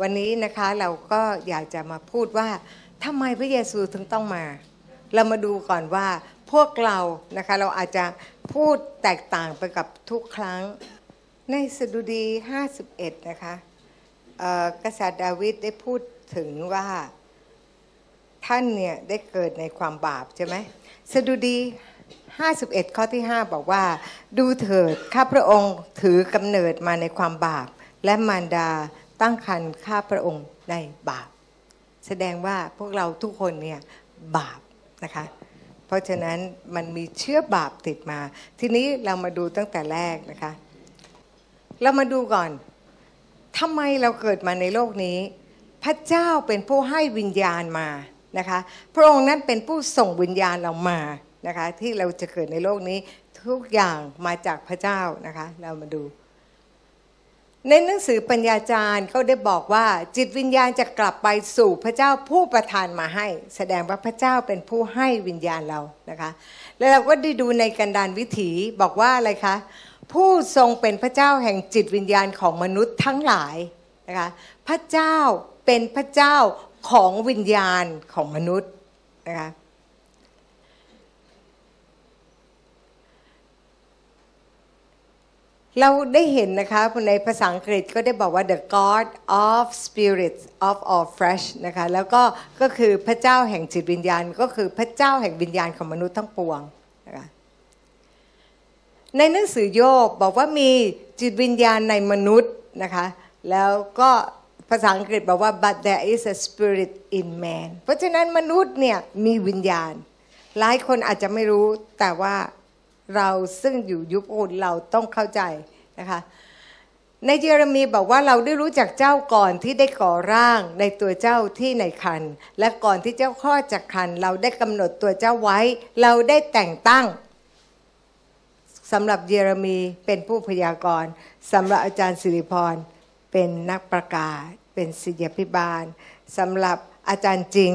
[0.00, 2.48] วันนี้นะคะเราก็อยากจะมาพูดว่า
[3.04, 4.44] ทำไมพระเยซูถึงต้องมา
[5.14, 6.08] เรามาดูก่อนว่า
[6.52, 6.98] พวกเรา
[7.36, 8.04] นะคะเราอาจจะ
[8.52, 10.62] พูดแตกต่างไปกับทุกครั้ง
[11.50, 12.24] ในสดุดี
[12.76, 13.54] 51 นะคะ
[14.38, 16.00] เอ่อกษัตริย์ดาวิดได้พูด
[16.36, 16.86] ถึงว่า
[18.46, 20.56] ท่านเนี่ยได้เกิดในความบาปใช่ไหม
[21.12, 21.58] สดุดี
[22.26, 23.84] 51 ข้อที่ 5 บอกว่า
[24.38, 27.68] ดูเถิดข้าพระองค์ถือกำเนิดมาในความบาป
[28.04, 28.70] และมารดา
[29.22, 30.74] ตั้งครรภ์ข้าพระองค์ใน
[31.10, 31.28] บาป
[32.06, 33.80] แสดงว่าพวกเราทุกคนเนี่ย
[34.36, 34.60] บาป
[35.04, 35.24] นะคะ
[35.86, 36.38] เพราะฉะนั้น
[36.74, 38.20] มันมีเชื้อบาปติดมา
[38.60, 40.52] ทีนี้เรามาดูตั้งแต่แรกนะคะ
[41.82, 42.50] เรามาดูก่อน
[43.58, 45.18] ทำไมเราเกิดมาในโลกนี้
[45.84, 47.88] พระเจ้าเป็นผู้ให้วิญญาณมา
[48.38, 48.58] นะคะ
[48.94, 51.00] พระองค์นั้นเป็นผู้ส่งวิญญาณเรามา
[51.46, 52.98] นะคะ ที่เราจะเกิดในโลกนี้
[53.44, 56.02] ทุกอย่างมาจากพระเจ้านะคะ เรามาดู
[57.68, 66.30] ในหนังสือปัญญาจารย์เขาได้บอกว่า จิตวิญญาณจะกลับไปสู่พระเจ้าผู้ประทานมาให้ แสดงว่าพระเจ้าเป็นผู้ให้วิญญาณเรานะคะ
[66.78, 68.50] แล้วเราก็ได้ดูในกันดานวิถี
[68.82, 69.56] บอกว่าอะไรคะ
[70.12, 73.56] ผู้ทรงเป็นพระเจ้าแห่งจิตวิญญาณของมนุษย์ทั้งหลาย
[74.08, 74.28] นะคะ
[74.68, 75.16] พระเจ้า
[75.66, 76.36] เป็นพระเจ้า
[76.90, 77.84] ของวิญญาณ
[78.14, 78.70] ของมนุษย์
[79.28, 79.48] นะคะ
[85.80, 89.06] เราได้เห็นนะคะในภาษาอังกฤษก็ได้บอกว่า the God
[89.50, 92.22] of spirits of all flesh นะคะแล้วก็
[92.60, 96.60] ก็คือพระเจ้าแห่งจิตวิญญาณ ก็คือพระเจ้าแห่งวิญญาณของมนุษย์ทั้งปวง
[97.06, 97.26] นะคะ
[99.16, 100.70] ในหนังสือโยบบอกว่ามี
[101.20, 103.06] จิตวิญญาณในมนุษย์นะคะ
[103.50, 104.10] แล้วก็
[104.70, 109.92] ภาษาอังกฤษบอกว่า but there is a spirit in man เพราะฉะนั้นมนุษย์เนี่ยมีวิญญาณ
[110.58, 111.66] หลายคนอาจจะไม่รู้
[112.00, 112.34] แต่ว่า
[113.16, 113.30] เรา
[113.62, 115.40] ซึ่งอยู่ยุคโอนเราต้องเข้าใจ
[115.98, 116.20] นะคะ
[117.26, 122.22] ในเยเรมีบอกว่าเราได้รู้จักเจ้าก่อนที่ได้ก่อร่างในตัวเจ้าที่ในคัน
[122.58, 125.58] และก่อนที่เจ้าคลอดจากคัน เราได้กำหนดตัวเจ้าไว้
[126.02, 127.06] เราได้แต่งตั้ง
[128.92, 131.10] สำหรับเยเรมีเป็นผู้พยากรณ์
[131.52, 132.74] สำหรับอาจารย์สิริพร
[133.32, 135.84] เป็นนักประกาศ เป็นศิษยพิบาล
[136.38, 136.78] สำหรับ
[137.08, 137.72] อาจารย์จริง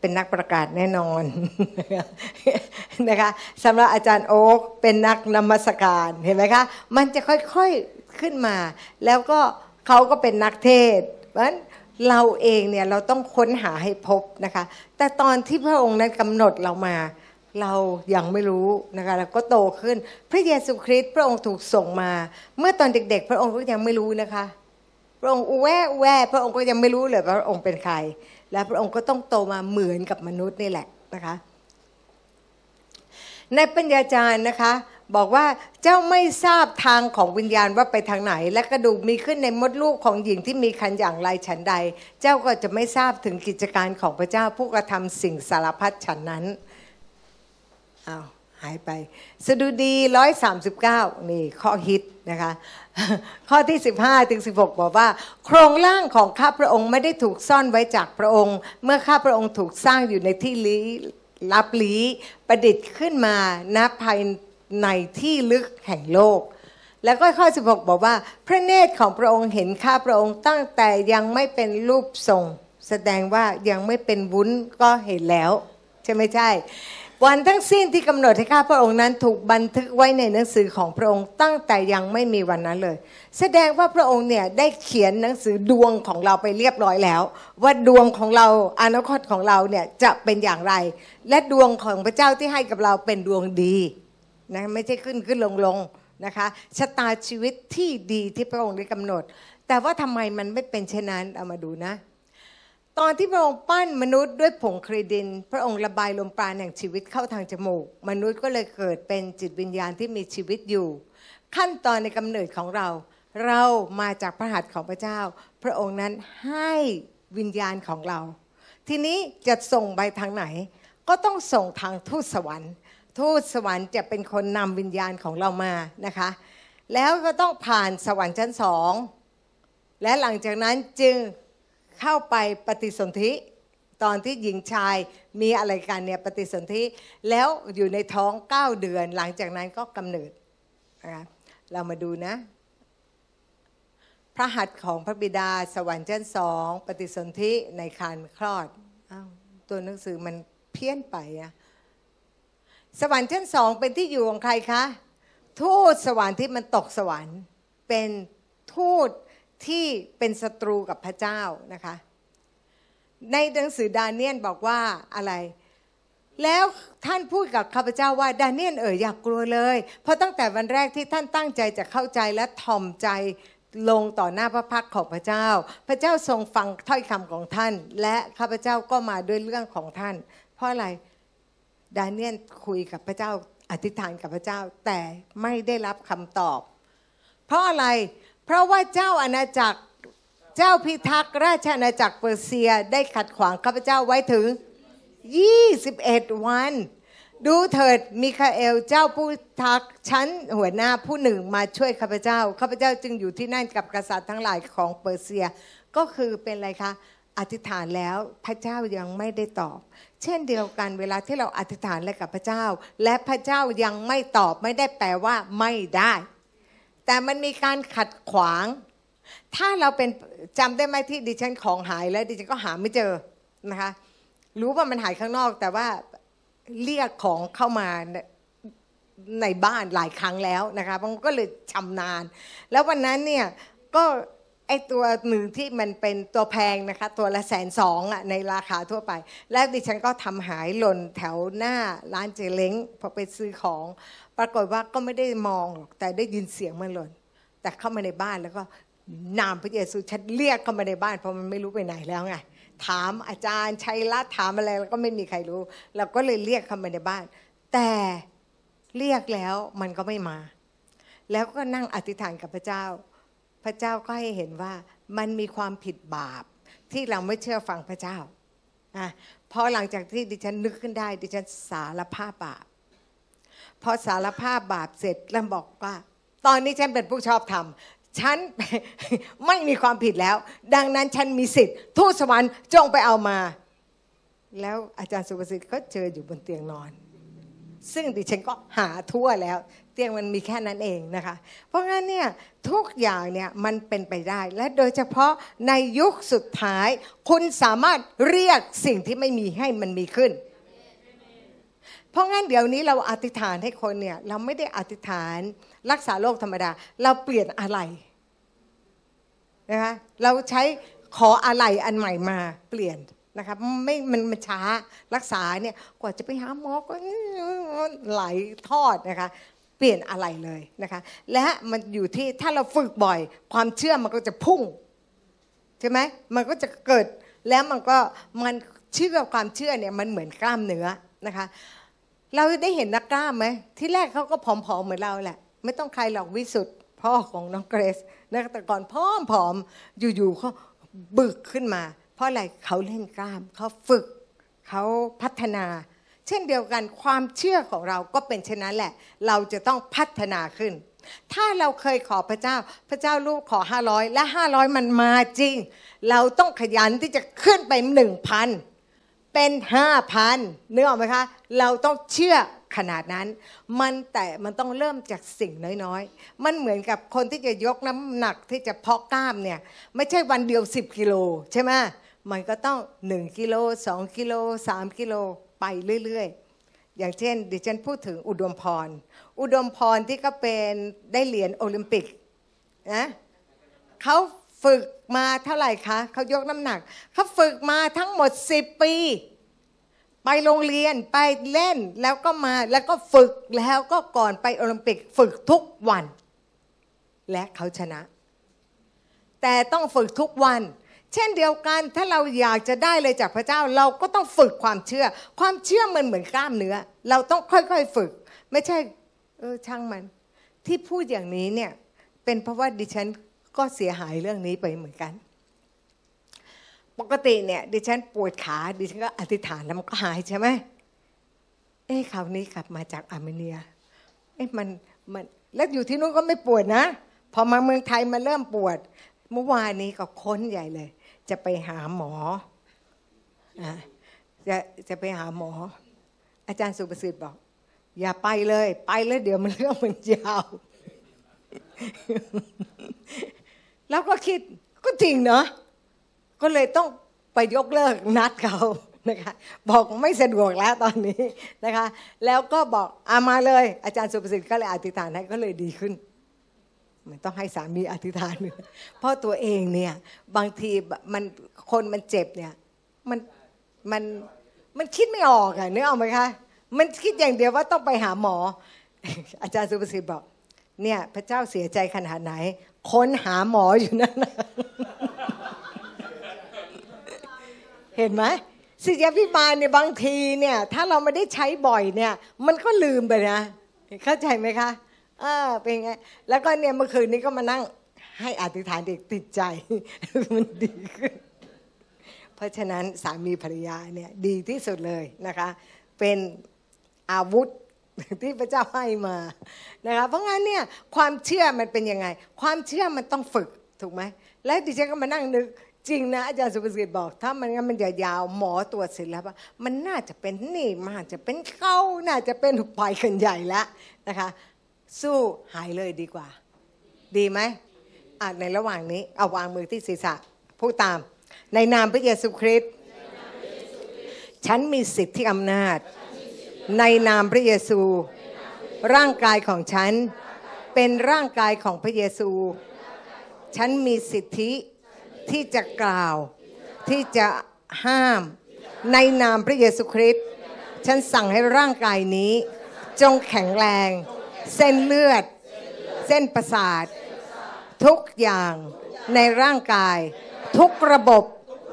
[0.00, 1.22] เป็นนักประกาศแน่นอน
[3.08, 3.30] นะคะ
[3.64, 6.62] สำหรับอาจารย์โอ๊กเป็นนักนมัสการเห็นไหมคะ
[6.96, 8.56] มันจะค่อยๆขึ้นมา
[9.04, 9.40] แล้วก็
[9.86, 11.00] เขาก็เป็นนักเทศ
[11.30, 11.58] เพราะฉะนั้น
[12.08, 14.64] เราเองเนี่ยเราต้องค้นหาให้พบนะคะ
[14.96, 16.96] แต่ตอนที่พระองค์นั้นกำหนดเรามา
[17.60, 17.74] เรา
[18.14, 19.96] ยังไม่รู้นะคะแล้วก็โตขึ้น
[20.30, 22.10] พระเยซูคริสต์พระองค์ถูกส่งมา
[22.58, 24.44] เมื่อตอนเด็ก ๆ พระองค์ก็ยังไม่รู้นะคะ
[25.20, 27.96] พระองค์อุแวอุแวพระองค์ก็ยังไม่รู้เลยว่าพระองค์เป็นใคร
[28.56, 31.34] และพระองค์ก็ต้องโตมาเหมือนกับมนุษย์นี่แหละนะคะ
[33.54, 34.72] ในปัญญาจารย์นะคะ
[35.16, 35.46] บอกว่า
[35.82, 41.74] เจ้าไม่ทราบทางของวิญญาณว่าไปทางไหน และกระดูกมีขึ้นในมดลูกของหญิงที่มีคันอย่างไรฉันใด
[42.20, 46.44] เจ้าก็จะไม่ทราบถึงกิจการของพระเจ้าผู้กระทำสิ่งสารพัดฉันนั้น
[48.08, 48.90] อ้าวายไป
[49.46, 49.94] สดุดี
[50.62, 52.52] 139 นี่ข้อฮิตนะคะ
[53.48, 55.08] ข้อที่ 15 ถึง 16 บอกว่า
[55.44, 60.84] โครงร่างของข้าพระองค์ไม่ได้ถูกซ่อนไว้จากพระองค์ เมื่อข้าพระองค์ถูกสร้างอยู่ในที่ลี้
[61.52, 62.02] ลับลี้
[62.48, 63.36] ประดิษฐ์ขึ้นมา
[63.76, 64.18] ณภาย
[64.82, 64.88] ใน
[65.20, 66.40] ที่ลึกแห่งโลก
[67.04, 68.14] แล้วก็ข้อ 16 บอกว่า
[68.46, 72.44] พระเนตรของพระองค์เห็นข้าพระองค์ตั้งแต่ยังไม่เป็นรูปทรง
[72.88, 74.48] แสดงว่ายังไม่เป็นวุ้น
[74.82, 75.52] ก็เห็นแล้ว
[76.04, 76.50] ใช่ไหมใช่
[77.24, 82.96] วันทั้งสิ้นที่กำหนดให้ข้าพระองค์นั้นถูกบันทึกไว้ในหนังสือของพระองค์ตั้งแต่ยังไม่มีวันนั้นเลย
[83.38, 87.22] แสดงว่าพระองค์เนี่ยได้เขียนหนังสือดวงของเราไปเรียบร้อยแล้ว
[87.62, 88.46] ว่าดวงของเรา
[88.82, 90.74] อนาคตของเราเนี่ยจะเป็นอย่างไร
[91.28, 93.76] และดวงของพระเจ้าที่ให้กับเราเป็นดวงดี
[94.54, 95.78] นะไม่ใช่ขึ้นขึ้นลงลง
[96.24, 96.46] นะคะ
[96.78, 99.22] ชะตาชีวิตที่ดีที่พระองค์ได้กำหนด
[99.68, 101.94] แต่ว่าทำไมมันไม่เป็นเช่นนั้นเอามาดูนะ
[103.00, 110.88] ตอนที่พระองค์ปั้นมนุษย์ด้วยผงครีดิน พระองค์ระบายลมปราณแห่งชีวิตเข้าทางจมูก มนุษย์ก็เลยเกิดเป็นจิตวิญญาณที่มีชีวิตอยู่
[111.56, 112.88] ขั้นตอนในกำเนิดของเรา
[113.46, 113.62] เรา
[114.00, 115.18] มาจากพระหัตถ์ของพระเจ้า
[115.62, 116.12] พระองค์นั้น
[116.44, 116.72] ให้
[117.38, 118.20] วิญญาณของเรา
[118.88, 120.44] ทีนี้จะส่งไปทางไหน
[121.08, 122.72] ก็ต้องส่งทางทูตสวรรค์
[123.18, 125.72] ทูตสวรรค์จะเป็นคนนำวิญญาณของเรามา
[126.06, 126.28] นะคะ
[126.94, 128.92] แล้วก็ต้องผ่านสวรรค์ชั้นสอง
[130.02, 131.16] และหลังจากนั้นจึง
[132.00, 132.36] เข้าไป
[132.68, 133.32] ปฏิสนธิ
[134.04, 134.96] ตอนที่หญิงชาย
[135.40, 136.82] มีอะไรกันเนี่ยปฏิสนธิ
[137.30, 140.30] แล้วอยู่ในท้อง 9 เดือน หลังจากนั้นก็กำเนิด
[141.02, 141.24] นะคะ
[141.72, 142.34] เรามาดูนะ
[144.34, 148.66] พระหัตถ์ของพระบิดาสวรรค์ชั้นสองปฏิสนธิในครรภ์คลอด
[149.10, 149.12] อ
[149.68, 150.36] ตัวหนังสือมัน
[150.72, 151.52] เพี้ยนไปอะ
[153.00, 154.82] สวรรค์ชั้นสองเป็นที่อยู่ของใครคะ
[155.62, 157.38] ทูตสวรรค์ที่มันตกสวรรค์
[157.88, 158.08] เป็น
[158.74, 159.10] ทูต
[159.66, 159.86] ที่
[160.18, 161.40] เป็นศัตรูกับพระเจ้า
[161.72, 161.94] นะคะ
[163.32, 164.78] ในหนังสือดาเนียนบอกว่า
[165.16, 165.32] อะไร
[166.42, 166.64] แล้ว
[167.06, 173.08] ท่านพูดกับข้าพเจ้าว่าดาเนียนเอ๋ยอย่ากกลัวเลย เพราะตั้งแต่วันแรกที่ท่านตั้งใจจะเข้าใจและถ่อมใจ
[173.90, 175.46] ลงต่อหน้าพระพักของพระเจ้า
[175.88, 177.72] พระเจ้าทรงฟังถ้อยคำของท่าน
[178.02, 180.16] และข้าพเจ้าก็มาด้วยเรื่องของท่าน
[180.54, 180.86] เพราะอะไร
[181.98, 182.34] ดาเนียล
[182.66, 183.30] คุยกับพระเจ้า
[183.70, 185.00] อธิษฐานกับพระเจ้า แต่
[185.42, 186.60] ไม่ได้รับคำตอบ
[187.46, 187.86] เพราะอะไร
[188.46, 189.80] เพราะว่าเจ้าอาณาจักร
[190.56, 194.46] เจ้าพิทักษ์ราชอาณาจักรเปอร์เซียได้ขัดขวางข้าพเจ้าไว้ถึง
[195.64, 196.72] 21 วัน
[197.46, 199.28] ดูเถิดมิคาเอลเจ้าผู้พิ
[199.62, 200.28] ทักษ์ชั้น
[200.58, 205.46] หัวหน้าผู้หนึ่งมาช่วยข้าพเจ้าข้าพเจ้าจึงอยู่ที่นั่นกับกษัตริย์ทั้งหลายของเปอร์เซีย
[205.96, 206.92] ก็คือเป็นอะไรคะ
[207.38, 208.16] อธิษฐานแล้ว
[208.46, 209.78] พระเจ้ายังไม่ได้ตอบ
[210.22, 212.64] เช่นเดียวกันเวลาที่เราอธิษฐานอะไรกับพระเจ้า
[213.02, 216.12] และพระเจ้ายังไม่ตอบไม่ได้แปลว่าไม่ได้
[217.06, 218.66] แต่มันมีการขัดขวาง
[219.56, 220.08] ถ้าเราเป็น
[220.58, 223.12] จำได้ไหมที่ดิฉันของหายแล้วดิฉันก็หาไม่เจอ
[223.70, 223.90] นะคะ
[224.60, 225.86] รู้ว่ามันหายข้างนอก แต่ว่า
[226.84, 227.88] เรียกของเข้ามา
[229.42, 232.22] ในบ้านหลายครั้งแล้วนะคะมันก็เลยชำนาญ
[232.72, 233.46] แล้ววันนั้นเนี่ย
[233.96, 234.04] ก็
[234.68, 239.12] ไอตัวหนึ่งที่มันเป็นตัวแพงนะคะ ตัวละแสนสองอะในราคาทั่วไป
[239.52, 241.74] แล้วดิฉันก็ทำหายหล่นแถวหน้า
[242.14, 243.84] ร้านเจเล้งพอไปซื้อของ
[244.38, 247.10] ปรากฏว่าก็ไม่ได้มองหรอกแต่ได้ยินเสียงมันหล่น
[247.62, 248.62] แต่เข้ามาในบ้านแล้วก็
[249.40, 252.34] นามพระเยซูฉันเรียกเข้ามาในบ้านเพราะมันไม่รู้ไปไหนแล้วไง
[252.86, 255.60] ถามอาจารย์ชัยรัตน์ถามอะไรแล้วก็ไม่มีใครรู้
[255.96, 257.24] เราก็เลยเรียกเข้ามาในบ้าน
[257.72, 257.90] แต่
[258.98, 260.38] เรียกแล้วมันก็ไม่มา
[261.32, 262.84] แล้วก็นั่งอธิษฐานกับพระเจ้า
[263.66, 264.72] พระเจ้าก็ให้เห็นว่า
[265.18, 266.44] มันมีความผิดบาป
[266.92, 268.16] ที่เราไม่เชื่อฟังพระเจ้า
[268.96, 269.06] อะ
[269.52, 272.64] พอหลังจากที่ดิฉันนึกขึ้นได้ ดิฉันสารภาพบาป
[273.82, 275.94] พอสารภาพบาปเสร็จแล้วบอกว่า
[276.46, 277.66] ตอนนี้ฉันเป็นผู้ชอบธรรม
[278.20, 278.38] ฉัน
[279.46, 280.36] ไม่มีความผิดแล้ว
[280.74, 283.38] ดังนั้นฉันมีสิทธิ์ทูตสวรรค์จงไปเอามา
[284.60, 286.90] แล้วอาจารย์สุภสิทธิ์ก็เจออยู่บนเตียงนอน
[287.92, 289.58] ซึ่งดิฉันก็หาทั่วแล้ว
[289.96, 291.34] เตียงมันมีแค่นั้นเองนะคะ
[291.68, 292.26] เพราะงั้นเนี่ย
[292.70, 295.32] ทุกอย่างเนี่ยมันเป็นไปได้ และโดยเฉพาะ
[295.68, 296.88] ในยุคสุดท้าย
[297.28, 297.98] คุณสามารถ
[298.28, 300.32] เรียกสิ่งที่ไม่มีให้มันมีขึ้น
[302.10, 305.38] เพราะงั้นเดี๋ยวนี้เราอธิษฐานให้คนเนี่ยเราไม่ได้อธิษฐาน
[305.90, 306.70] รักษาโรคธรรมดา
[307.02, 307.78] เราเปลี่ยนอะไร
[309.70, 310.62] นะคะเราใช้
[311.16, 312.38] ขออะไรอันใหม่มา
[312.70, 312.98] เปลี่ยน
[313.38, 314.60] นะคะไม่มันมันช้า
[315.14, 316.94] รักษาเนี่ยกว่าจะไปหาหมอก็
[318.10, 318.22] ไหล
[318.70, 319.28] ทอดนะคะ
[319.78, 321.00] เปลี่ยนอะไรเลยนะคะ
[321.32, 323.20] และมันอยู่ที่ถ้าเราฝึกบ่อย
[323.52, 324.60] ความเชื่อมันก็จะพุ่ง
[325.80, 325.98] ใช่ไหม
[326.34, 327.06] มันก็จะเกิด
[327.48, 327.98] แล้วมันก็
[328.42, 328.54] มัน
[328.94, 330.86] เชื่อความเชื่อเนี่ยมันเหมือนกล้ามเนื้อ
[331.26, 331.46] นะคะ
[332.34, 333.46] เราได้เห็นนักกล้ามไหม
[333.78, 337.98] ที่แรกเขาก็ผอมๆเหมือนเราแหละ ไม่ต้องใครหรอกวิสุทธ์พ่อของน้องเกรซ
[338.32, 338.94] นะแต่ก่อนผ
[339.44, 340.50] อมๆอยู่ๆเขา
[341.18, 341.82] บึกขึ้นมา
[342.14, 344.04] เพราะอะไรเขาเล่นกล้ามเขาฝึก
[344.68, 344.82] เขา
[345.22, 345.64] พัฒนา
[346.28, 348.92] เช่นเดียวกันความเชื่อของเราก็เป็นเช่นนั้นแหละ
[349.26, 350.72] เราจะต้องพัฒนาขึ้น
[351.32, 352.56] ถ้าเราเคยขอพระเจ้า
[352.90, 355.54] พระเจ้าลูกขอ 500 และ 500 มันมาจริง
[356.10, 357.72] เราต้องขยันที่จะขึ้นไป
[358.54, 359.52] 1,000 เป็น
[360.12, 361.24] 5,000นึกออกไหมคะ
[361.58, 362.36] เราต้องเชื่อ
[362.76, 363.26] ขนาดนั้น
[363.80, 365.52] มันแต่มันต้องเริ่มจากสิ่ง
[365.84, 369.58] น้อยๆ มันเหมือนกับคนที่จะยกน้ำหนักที่จะเพาะกล้ามเนี่ย
[369.96, 371.14] ไม่ใช่วันเดียว 10 กิโล
[371.52, 371.72] ใช่ไหม
[372.30, 373.54] มันก็ต้อง 1 กิโล
[373.86, 374.34] 2 กิโล
[374.68, 375.14] 3 กิโล
[375.60, 375.64] ไป
[376.04, 378.88] เรื่อยๆ อย่างเช่น ดิฉันพูดถึงอุดมพร
[379.40, 380.72] อุดมพรที่ก็เป็น
[381.12, 382.04] ได้เหรียญโอลิมปิก
[382.94, 383.06] นะ
[384.02, 384.16] เขา
[384.64, 384.82] ฝึก
[385.16, 386.78] มาเท่าไหร่คะเขายกน้ำหนัก
[387.12, 388.94] เขาฝึกมาทั้งหมด 10 ปี
[390.24, 391.18] ไปโรงเรียนไป
[391.52, 396.04] เล่นแล้วก็มาแล้วก็ฝึกแล้วก็ก่อนไปโอลิมปิกฝึกทุกวัน
[397.32, 398.00] และเขาชนะ
[399.42, 400.62] แต่ต้องฝึกทุกวัน
[401.16, 405.06] เช่นเดียวกันถ้าเราอยากจะได้เลยจากพระเจ้าเราก็ต้องฝึกความเชื่อ
[405.40, 406.76] ความเชื่อมันเหมือนกล้ามเนื้อ
[407.10, 408.10] เราต้องค่อยๆฝึก
[408.52, 408.78] ไม่ใช่
[409.40, 410.02] เออช่างมัน
[410.66, 411.70] ที่พูดอย่างนี้เนี่ย
[412.24, 413.06] เป็นเพราะว่าดิฉัน
[413.56, 415.12] ก็เสียหายเรื่องนี้ไปเหมือนกัน
[416.98, 420.46] ปกติเนี่ย ดิฉันปวดขา ดิฉันก็อธิษฐานแล้วมันก็หายใช่ไหม
[421.86, 423.56] เอ้คราวนี้กลับมาจากอาร์เมเนีย
[424.34, 424.68] เอ้มัน
[425.12, 425.24] มัน
[425.56, 426.84] แล้วอยู่ที่นู้นก็ไม่ปวดนะ
[427.34, 428.78] พอมาเมืองไทยมาเริ่มปวด
[429.32, 430.88] เมื่อวานนี้ก็ค้นใหญ่เลย
[431.30, 432.12] จะไปหาหมอ
[434.48, 434.56] จะ
[434.88, 435.50] จะไปหาหมอ
[436.48, 437.34] อาจารย์สุประสิทธิ์บอก
[438.00, 440.44] อย่าไปเลย ไปแล้วเดี๋ยวมันเรื่องมันยาว
[443.90, 444.40] แล้วก็คิด
[444.84, 445.44] ก็จริงเนาะ
[446.42, 446.88] ก็เลยต้อง
[447.34, 448.58] ไปยกเลิกนัดเขา
[449.08, 449.32] นะคะ
[449.70, 451.22] บอกไม่สะดวกแล้วตอนนี้
[451.64, 451.86] นะคะ
[452.24, 455.92] แล้วก็บอกอามาเลย อาจารย์สุประสิทธิ์ก็เลยอธิษฐานให้ก็เลยดีขึ้น
[457.10, 458.36] มันต้องให้สามีอธิษฐาน
[458.98, 459.92] เพราะตัวเองเนี่ย
[460.36, 460.70] บางที
[461.12, 461.22] มัน
[461.70, 462.52] คนมันเจ็บเนี่ย
[463.10, 463.18] มัน
[463.92, 464.02] มัน
[464.78, 466.26] มันคิดไม่ออกอะนึกออกไหมคะ
[466.78, 468.36] มันคิดอย่างเดียวว่าต้องไปหาหมอ
[469.42, 470.22] อาจารย์สุภสิทธิ์บอก
[470.82, 472.32] เนี่ยพระเจ้าเสียใจขนาดไหน
[472.90, 474.34] ค้นหาหมออยู่นั่นนะ
[477.96, 478.24] เห็นไหม
[478.84, 482.12] สิทธิพิบาลเนี่ยบางทีเนี่ย ถ้าเราไม่ได้ใช้บ่อยเนี่ย
[482.46, 483.40] มันก็ลืมไปนะ
[484.04, 484.70] เข้าใจไหมคะ
[485.20, 485.90] เออเป็นไง
[486.28, 487.62] แล้วก็เนี่ยเมื่อคืนนี้ก็มานั่ง
[488.20, 489.40] ให้อธิษฐานเด็กติดใจ
[490.34, 491.12] มันดีขึ้น
[492.36, 495.48] เพราะฉะนั้นสามีภรรยาเนี่ยดีที่สุดเลยนะคะ
[495.98, 496.18] เป็น
[497.12, 497.48] อาวุธ
[498.22, 499.16] ที่พระเจ้าให้มา
[499.86, 500.62] นะคะ เพราะงั้นเนี่ย
[500.96, 502.06] ความเชื่อมันเป็นยังไง
[502.40, 503.48] ความเชื่อมันต้องฝึก
[503.80, 504.02] ถูกไหม
[504.46, 505.46] และดิฉันก็มานั่งนึก
[505.88, 513.66] จริงนะอาจารย์สุภสิทธิ์บอก ถ้ามันงั้นมันจะยาวหมอตรวจเสร็จแล้วว่ามันน่าจะเป็นนี่มันอาจจะเป็นเก้าน่าจะเป็นหุบไปกันใหญ่แล้ว
[514.08, 514.28] นะคะ
[515.00, 515.18] สู้
[515.54, 516.28] หายเลยดีกว่า
[517.16, 517.40] ดีไหม
[518.20, 520.14] อะในระหว่างนี้เอาวางมือที่ศีรษะ
[520.60, 520.98] พูดตาม
[521.54, 522.70] ในนามพระเยซูคริสต์
[524.46, 525.78] ฉันมีสิทธิอำนาจ
[526.78, 527.80] ในนามพระเยซู
[528.94, 529.92] ร่างกายของฉัน
[530.74, 532.30] เป็นร่างกายของพระเยซู
[533.56, 534.52] ฉันมีสิทธิ
[535.30, 536.16] ที่จะกล่าว
[536.88, 537.28] ที่จะ
[537.84, 538.20] ห้าม
[538.92, 540.24] ในนามพระเยซูคริสต์
[540.86, 542.32] ฉันสั่งให้ร่างกายนี้
[543.00, 543.90] จงแข็งแรง
[544.56, 545.24] เส้นเลือด
[546.06, 546.84] เส้นประสาท
[547.84, 548.54] ทุกอย่าง
[549.14, 549.98] ในร่างกาย
[550.58, 551.24] ทุกระบบ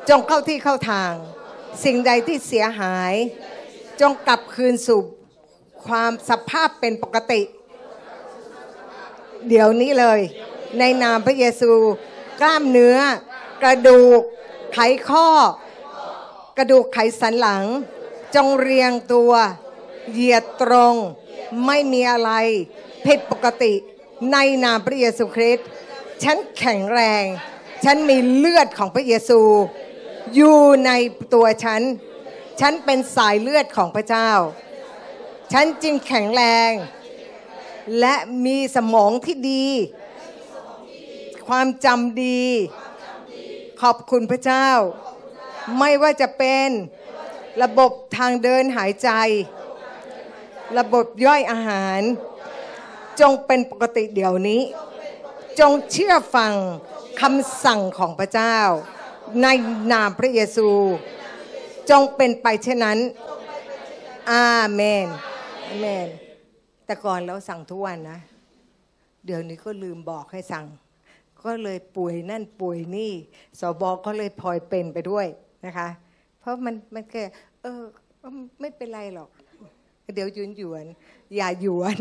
[0.10, 1.13] จงเข้าที่เข้าทาง
[1.84, 3.13] สิ่งใดที่เสียหาย
[4.01, 5.01] จงกลับคืนสู่
[5.86, 7.42] ความสภาพเป็นปกติ
[9.48, 10.20] เดี๋ยวนี้เลย
[10.80, 11.72] ในนามพระเยซู
[12.42, 12.98] กล้ามเนื้อ
[13.63, 14.22] กระดูก
[14.74, 15.30] ไขข้อ
[16.58, 17.65] กระดูกไขสันหลัง
[18.36, 19.32] จงเรียงตัว
[20.12, 20.96] เหยียดตรง
[21.65, 22.31] ไม่มีอะไร
[23.05, 23.74] ผิดปกติ
[24.31, 25.67] ในนามพระเยซูคริสต์
[26.24, 27.24] ฉันแข็งแรง
[27.86, 29.41] ฉันมีเลือดของพระเยซู
[30.36, 30.91] อยู่ใน
[31.33, 31.81] ตัวฉัน
[32.60, 34.29] ฉันเป็นสายเลือดของพระเจ้า
[35.53, 36.72] ฉันจึงแข็งแรง
[38.00, 39.67] และมีสมองที่ดี
[41.48, 42.43] ความจำดี
[43.81, 44.69] ขอบคุณพระเจ้า
[45.79, 46.69] ไม่ว่าจะเป็น
[47.63, 49.10] ระบบทางเดินหายใจ
[50.77, 52.01] ระบบย่อยอาหาร
[53.22, 54.62] จงเป็นปกติเดี๋ยวนี้
[55.60, 56.53] จงเชื่อฟัง
[57.22, 58.58] คำสั่งของพระเจ้า
[59.41, 59.48] ใน
[59.91, 60.70] นามพระเยซู
[61.89, 63.00] จงเป็นไปเช่นนั้น
[64.32, 65.08] อาเมน
[65.67, 66.08] อาเมน
[66.86, 68.20] แต่ก่อนเราสั่งทุกวันนะ
[69.25, 70.65] เดี๋ยวนี้ก็ลืมบอกให้สั่ง
[71.43, 73.12] ก็เลยป่วยนั่นป่วยนี่
[73.60, 75.27] สบก็เลยพลอยเป็นไปด้วย
[75.65, 75.89] นะคะ
[76.39, 77.24] เพราะมันมันแค่
[77.62, 77.82] เออ
[78.60, 79.29] ไม่เป็นไรหรอก
[80.15, 80.86] เดี๋ยวยวนหยวน
[81.36, 81.98] อย่าหยวน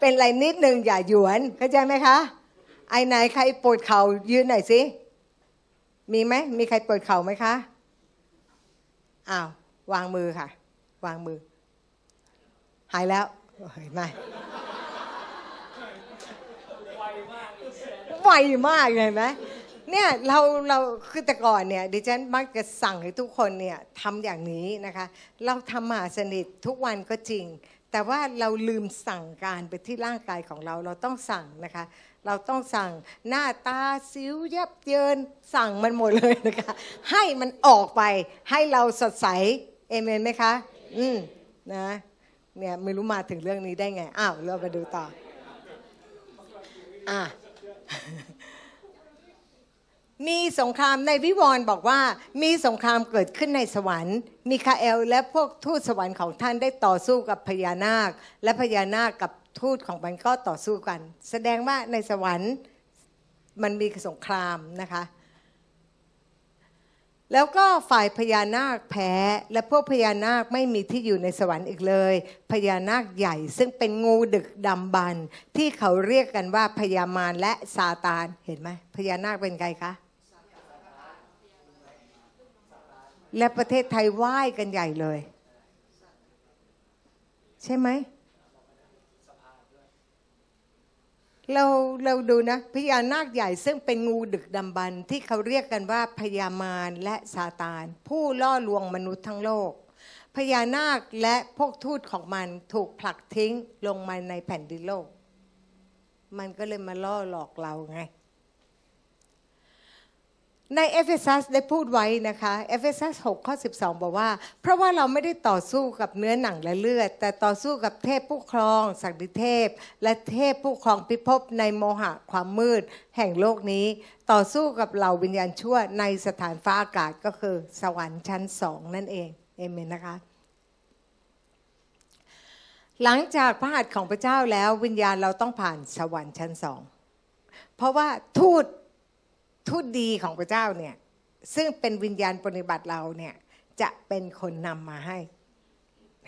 [0.00, 2.16] เป็นไรนิดนึงอย่าหยวนเข้าใจไหมคะ
[2.90, 4.80] ไอ้ไหนใครปวดเข่ายืนหน่อยสิ
[6.12, 7.54] มีไหมมีใครปวดเข่าไหมคะ
[9.30, 9.48] อ้าว
[9.92, 10.48] วางมือค่ะ
[11.04, 11.38] วางมือ
[12.92, 13.24] หายแล้ว
[13.82, 14.02] เห็นไหม
[18.24, 18.32] ไว
[18.68, 19.24] มากเห็นไหม
[19.92, 20.78] เนี่ยเราเรา
[21.10, 25.06] คือแต่ก่อนเนี่ยดิฉันมักจะสั่งให้ทุกคนเนี่ยทำอย่างนี้นะคะ
[25.46, 27.44] เราทำมหาสนิททุกวันก็จริง
[27.92, 31.84] แต่ว่าเราลืมสั่งการไปที่ร่างกายของเราเราต้องสั่งนะคะ
[32.26, 32.90] เราต้องสั่ง
[33.28, 33.80] หน้าตา
[34.12, 35.18] สิวยับเยิน
[35.54, 36.72] สั่งมันหมดเลยนะคะ
[37.10, 38.02] ให้มันออกไป
[38.50, 39.26] ให้เราสดใส
[39.90, 40.52] เอเมนไหมคะ
[40.98, 41.16] อืม
[41.74, 41.86] นะ
[42.58, 45.04] เนี่ยไม่รู้มาถึงเรื่องนี้ได้ไง อ้าว เรามาดูต่อ
[47.10, 47.22] อะ
[50.28, 52.00] มีสงครามในวิวรณ์บอกว่า
[52.42, 54.18] มีสงครามเกิดขึ้นในสวรรค์
[54.50, 58.10] มิคาเอล และพวกทูตสวรรค์ของท่านได้ต่อสู้กับพญานาค
[58.44, 61.00] และพญานาคกับทูตของมันก็ต่อสู้กัน
[61.30, 62.52] แสดงว่าในสวรรค์
[63.62, 65.04] มันมีสงครามนะคะ
[67.32, 69.12] แล้วก็ฝ่ายพญานาคแพ้
[69.52, 72.14] และพวกพญานาคไม่มีที่อยู่ในสวรรค์อีกเลย
[72.52, 75.16] พญานาคใหญ่ซึ่งเป็นงูดึกดำบรร
[75.56, 79.92] ที่เขาเรียกกันว่าพญามารและซาตานเห็นไหมพญานาคเป็นไงคะ
[83.36, 85.18] และประเทศไทยไหว้กันใหญ่เลย
[87.64, 87.88] ใช่ไหม
[91.52, 91.64] เรา
[92.04, 99.72] เราดูนะพญานาคใหญ่ซึ่งเป็นงูดึกดำบรรพ์ที่เขาเรียกกันว่าพญามารและซาตาน ผู้ล่อลวงมนุษย์ทั้งโลก
[100.36, 103.52] พญานาคและพวกทูตของมันถูกผลักทิ้ง
[103.86, 105.06] ลงมาในแผ่นดินโลก
[106.38, 108.00] มันก็เลยมาล่อหลอกเราไง
[110.76, 119.68] ในเอเฟซัสได้พูดไว้นะคะเอเฟซัส6ข้อ 12 บอกว่า เพราะว่าเราไม่ได้ต่อสู้กับเนื้อหนังและเลือด แต่ต่อสู้กับเทพผู้ครองศักดิเทพ
[120.02, 122.82] และเทพผู้ครองพิภพในโมหะความมืด
[123.16, 123.86] แห่งโลกนี้
[124.32, 130.16] ต่อสู้กับเหล่าวิญญาณชั่วในสถานฟ้าอากาศก็คือสวรรค์ชั้นสองนั่นเองเอเมนนะคะ
[133.02, 136.80] หลังจากพระหัตถ์ของพระเจ้าแล้ววิญญาณเราต้องผ่านสวรรค์ชั้นสอง
[137.76, 138.64] เพราะว่าทูต
[139.68, 140.94] ทูตดีของพระเจ้าเนี่ย
[141.54, 143.34] ซึ่งเป็นวิญญาณปรนนิบัติเราเนี่ย
[143.80, 145.18] จะเป็นคนนำมาให้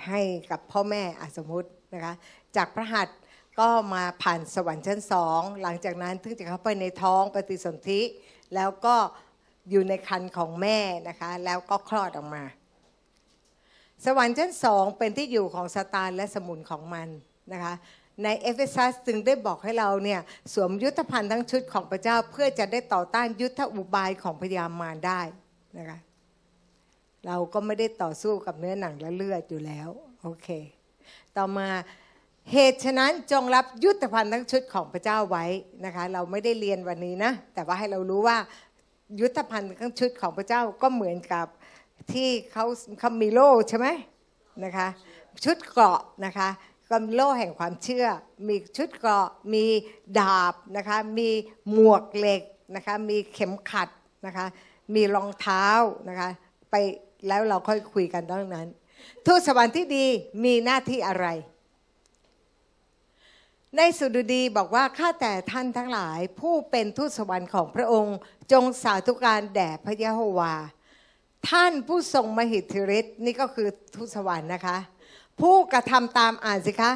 [0.06, 2.14] ให้กับพ่อแม่สมมตินะคะ
[2.56, 3.18] จากพระหัตถ์
[3.60, 8.00] ก็มาผ่านสวรรค์ชั้นสองหลังจากนั้นถึงจะเข้าไปในท้องปฏิสนธิ
[8.54, 8.96] แล้วก็
[9.70, 12.44] อยู่ในครรภ์ของแม่นะคะแล้วก็คลอดออกมา
[14.04, 17.08] สวรรค์ชั้นสองเป็นที่อยู่ของซาตานและสมุนของมัน
[17.52, 17.74] นะคะ
[18.22, 20.20] ในเอเฟซัสจึงได้บอกให้เราเนี่ย
[20.52, 25.20] สวมยุทธภัณฑ์ทั้งชุดของพระเจ้าเพื่อจะได้ต่อต้านยุทธอุบายของพยามารได้
[25.78, 25.98] นะคะ
[27.26, 29.88] เราก็ไม่ได้ต่อสู้กับเนื้อหนังและเลือดอยู่แล้ว
[30.22, 30.48] โอเค
[31.36, 31.68] ต่อมา
[32.52, 35.44] เหตุฉะนั้นจงรับยุทธภัณฑ์ทั้งชุดของพระเจ้าไว้
[35.84, 38.36] นะคะ เราไม่ได้เรียนวันนี้นะ แต่ว่าให้เรารู้ว่า
[39.20, 41.46] ยุทธภัณฑ์ทั้งชุดของพระเจ้าก็เหมือนกับ
[42.12, 42.64] ที่เขา
[42.98, 43.88] เขามีโล่ใช่ไหม
[44.64, 44.88] นะคะ
[45.44, 46.48] ชุดเกราะนะคะ
[46.90, 48.06] ก็โล่แห่งความเชื่อ
[48.48, 49.64] มีชุดเกราะมี
[50.18, 51.28] ดาบนะคะมี
[51.70, 52.42] หมวกเหล็ก
[52.76, 53.88] นะคะมีเข็มขัด
[54.26, 54.46] นะคะ
[54.94, 55.66] มีรองเท้า
[56.08, 56.28] นะคะ
[56.70, 56.74] ไป
[57.28, 58.68] แล้วเราค่อยคุยกันตรงนั้น
[59.26, 60.06] ทูตสวรรค์ที่ดี
[60.44, 61.26] มีหน้าที่อะไร
[63.76, 68.16] ในสุดดีบอกว่าข้าแต่ท่านทั้งหลาย ผู้เป็นทูตสวรรค์ของพระองค์
[68.52, 70.54] จงสาธุการแด่พระยะโฮวา
[71.50, 74.76] ท่านผู้ทรงมหิทธิฤทธิ์นี่ก็คือทูตสวรรค์นะคะ
[75.40, 76.92] ผู้กระทำตามอ่านสิคะ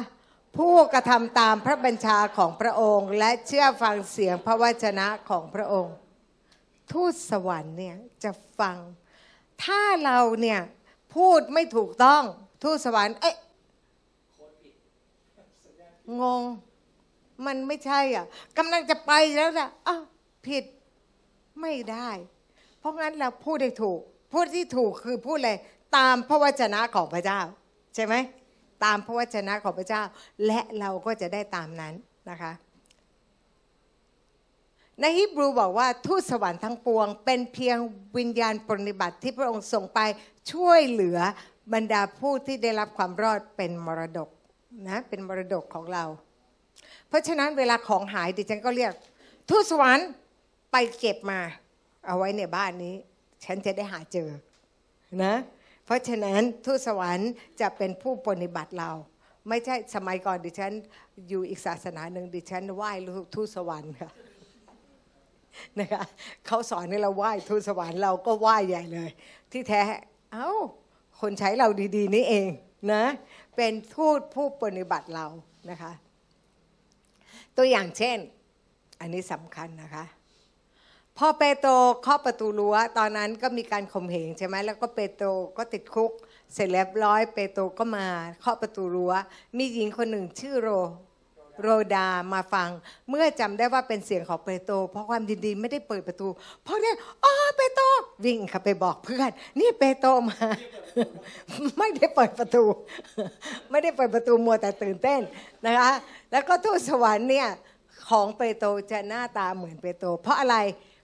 [0.57, 5.95] ผู้กระทำตามพระบัญชาของพระองค์ และเชื่อฟังเสียงพระวจนะของพระองค์
[6.91, 8.77] ทูตสวรรค์เนี่ยจะฟัง
[9.63, 10.59] ถ้าเราเนี่ย
[11.15, 12.23] พูดไม่ถูกต้อง
[12.63, 13.37] ทูตสวรรค์เอ๊ะ
[16.21, 16.43] งง
[17.45, 18.25] มันไม่ใช่อะ
[18.57, 20.03] กำลังจะไปแล้วนะอ้าว
[20.47, 20.63] ผิด
[21.61, 22.09] ไม่ได้
[22.79, 23.99] เพราะงั้นเราพูดได้ถูก
[24.33, 25.57] พูดที่ถูกคือพูดเลย
[25.97, 27.41] ตามพระวจนะของพระเจ้า
[27.99, 28.15] ช่ไหม
[28.83, 30.03] ตามพระวจนะของพระเจ้า
[30.45, 31.93] และเราก็จะได้ตามนั้น
[32.29, 32.51] นะคะ
[35.01, 37.77] ในฮิบรูบอกว่าทูตสวรรค์ทั้งปวง เป็นเพียง
[38.17, 39.99] วิญญาณปฏิบัติที่พระองค์ส่งไป
[40.51, 41.19] ช่วยเหลือ
[41.73, 44.29] บรรดาผู้ที่ได้รับความรอดเป็นมรดก
[44.87, 46.03] นะเป็นมรดกของเรา
[47.07, 48.93] เพราะฉะนั้นเวลาของหายดิฉันก็เรียก
[49.49, 50.07] ทูตสวรรค์
[50.71, 51.39] ไปเก็บมา
[52.07, 52.95] เอาไว้ในบ้านนี้
[53.45, 54.29] ฉันจะได้หาเจอ
[55.23, 55.33] นะ
[55.89, 58.91] เพราะฉะนั้นทูตสวรรค์จะเป็นผู้ปฏิบัติเรา
[59.49, 60.73] ไม่ใช่สมัยก่อนดิฉัน
[61.27, 62.91] อยู่อีกศาสนาหนึ่งดิฉันไหว้
[63.35, 64.11] ทูตสวรรค์ค่ะ
[65.79, 66.03] นะคะ
[66.45, 69.09] เขาสอนให้เราไหว้ทูตสวรรค์เราก็ไหว้ใหญ่เลย
[69.51, 69.81] ที่แท้
[70.33, 70.49] เอ้า
[71.21, 72.49] คนใช้เราดีๆ นี่เอง
[72.93, 73.03] นะ
[73.55, 75.27] เป็นทูตผู้ปฏิบัติเรา
[75.69, 75.91] นะคะ
[77.57, 78.17] ตัวอย่างเช่น
[78.99, 80.05] อันนี้สำคัญนะคะ
[81.21, 81.71] พอเปโตร
[82.03, 85.27] เคาะประตูรั้วตอนนั้นก็มีการข่มเหงใช่ไหมแล้วก็เปโตร
[85.57, 86.11] ก็ติดคุก
[86.53, 88.05] เสร็จเรียบร้อยเปโตรก็มา
[88.41, 89.13] เคาะประตูรั้ว
[89.57, 90.69] มีหญิงคนหนึ่งชื่อโร
[91.61, 92.69] โรดามาฟัง
[93.09, 96.27] เมื่อจำได้ว่าเป็นเสียงของเปโตรเพราะความดีๆไม่ได้เปิดประตู
[96.63, 97.83] เพราะเนี่ยอ๋อเปโตร
[98.25, 100.37] วิ่งเข้าไปบอกเพื่อน นี่เปโตรมา
[101.77, 102.63] ไม่ได้เปิดประตู
[103.71, 105.21] ไม่ได้เปิดประตูมัวแต่ตื่นเต้น
[105.65, 105.91] นะคะ
[106.31, 107.47] แล้วก็ทูตสวรรค์เนี่ย
[108.09, 110.57] ของเปโตรจะหน้าตาเหมือนเปโตรเพราะอะไร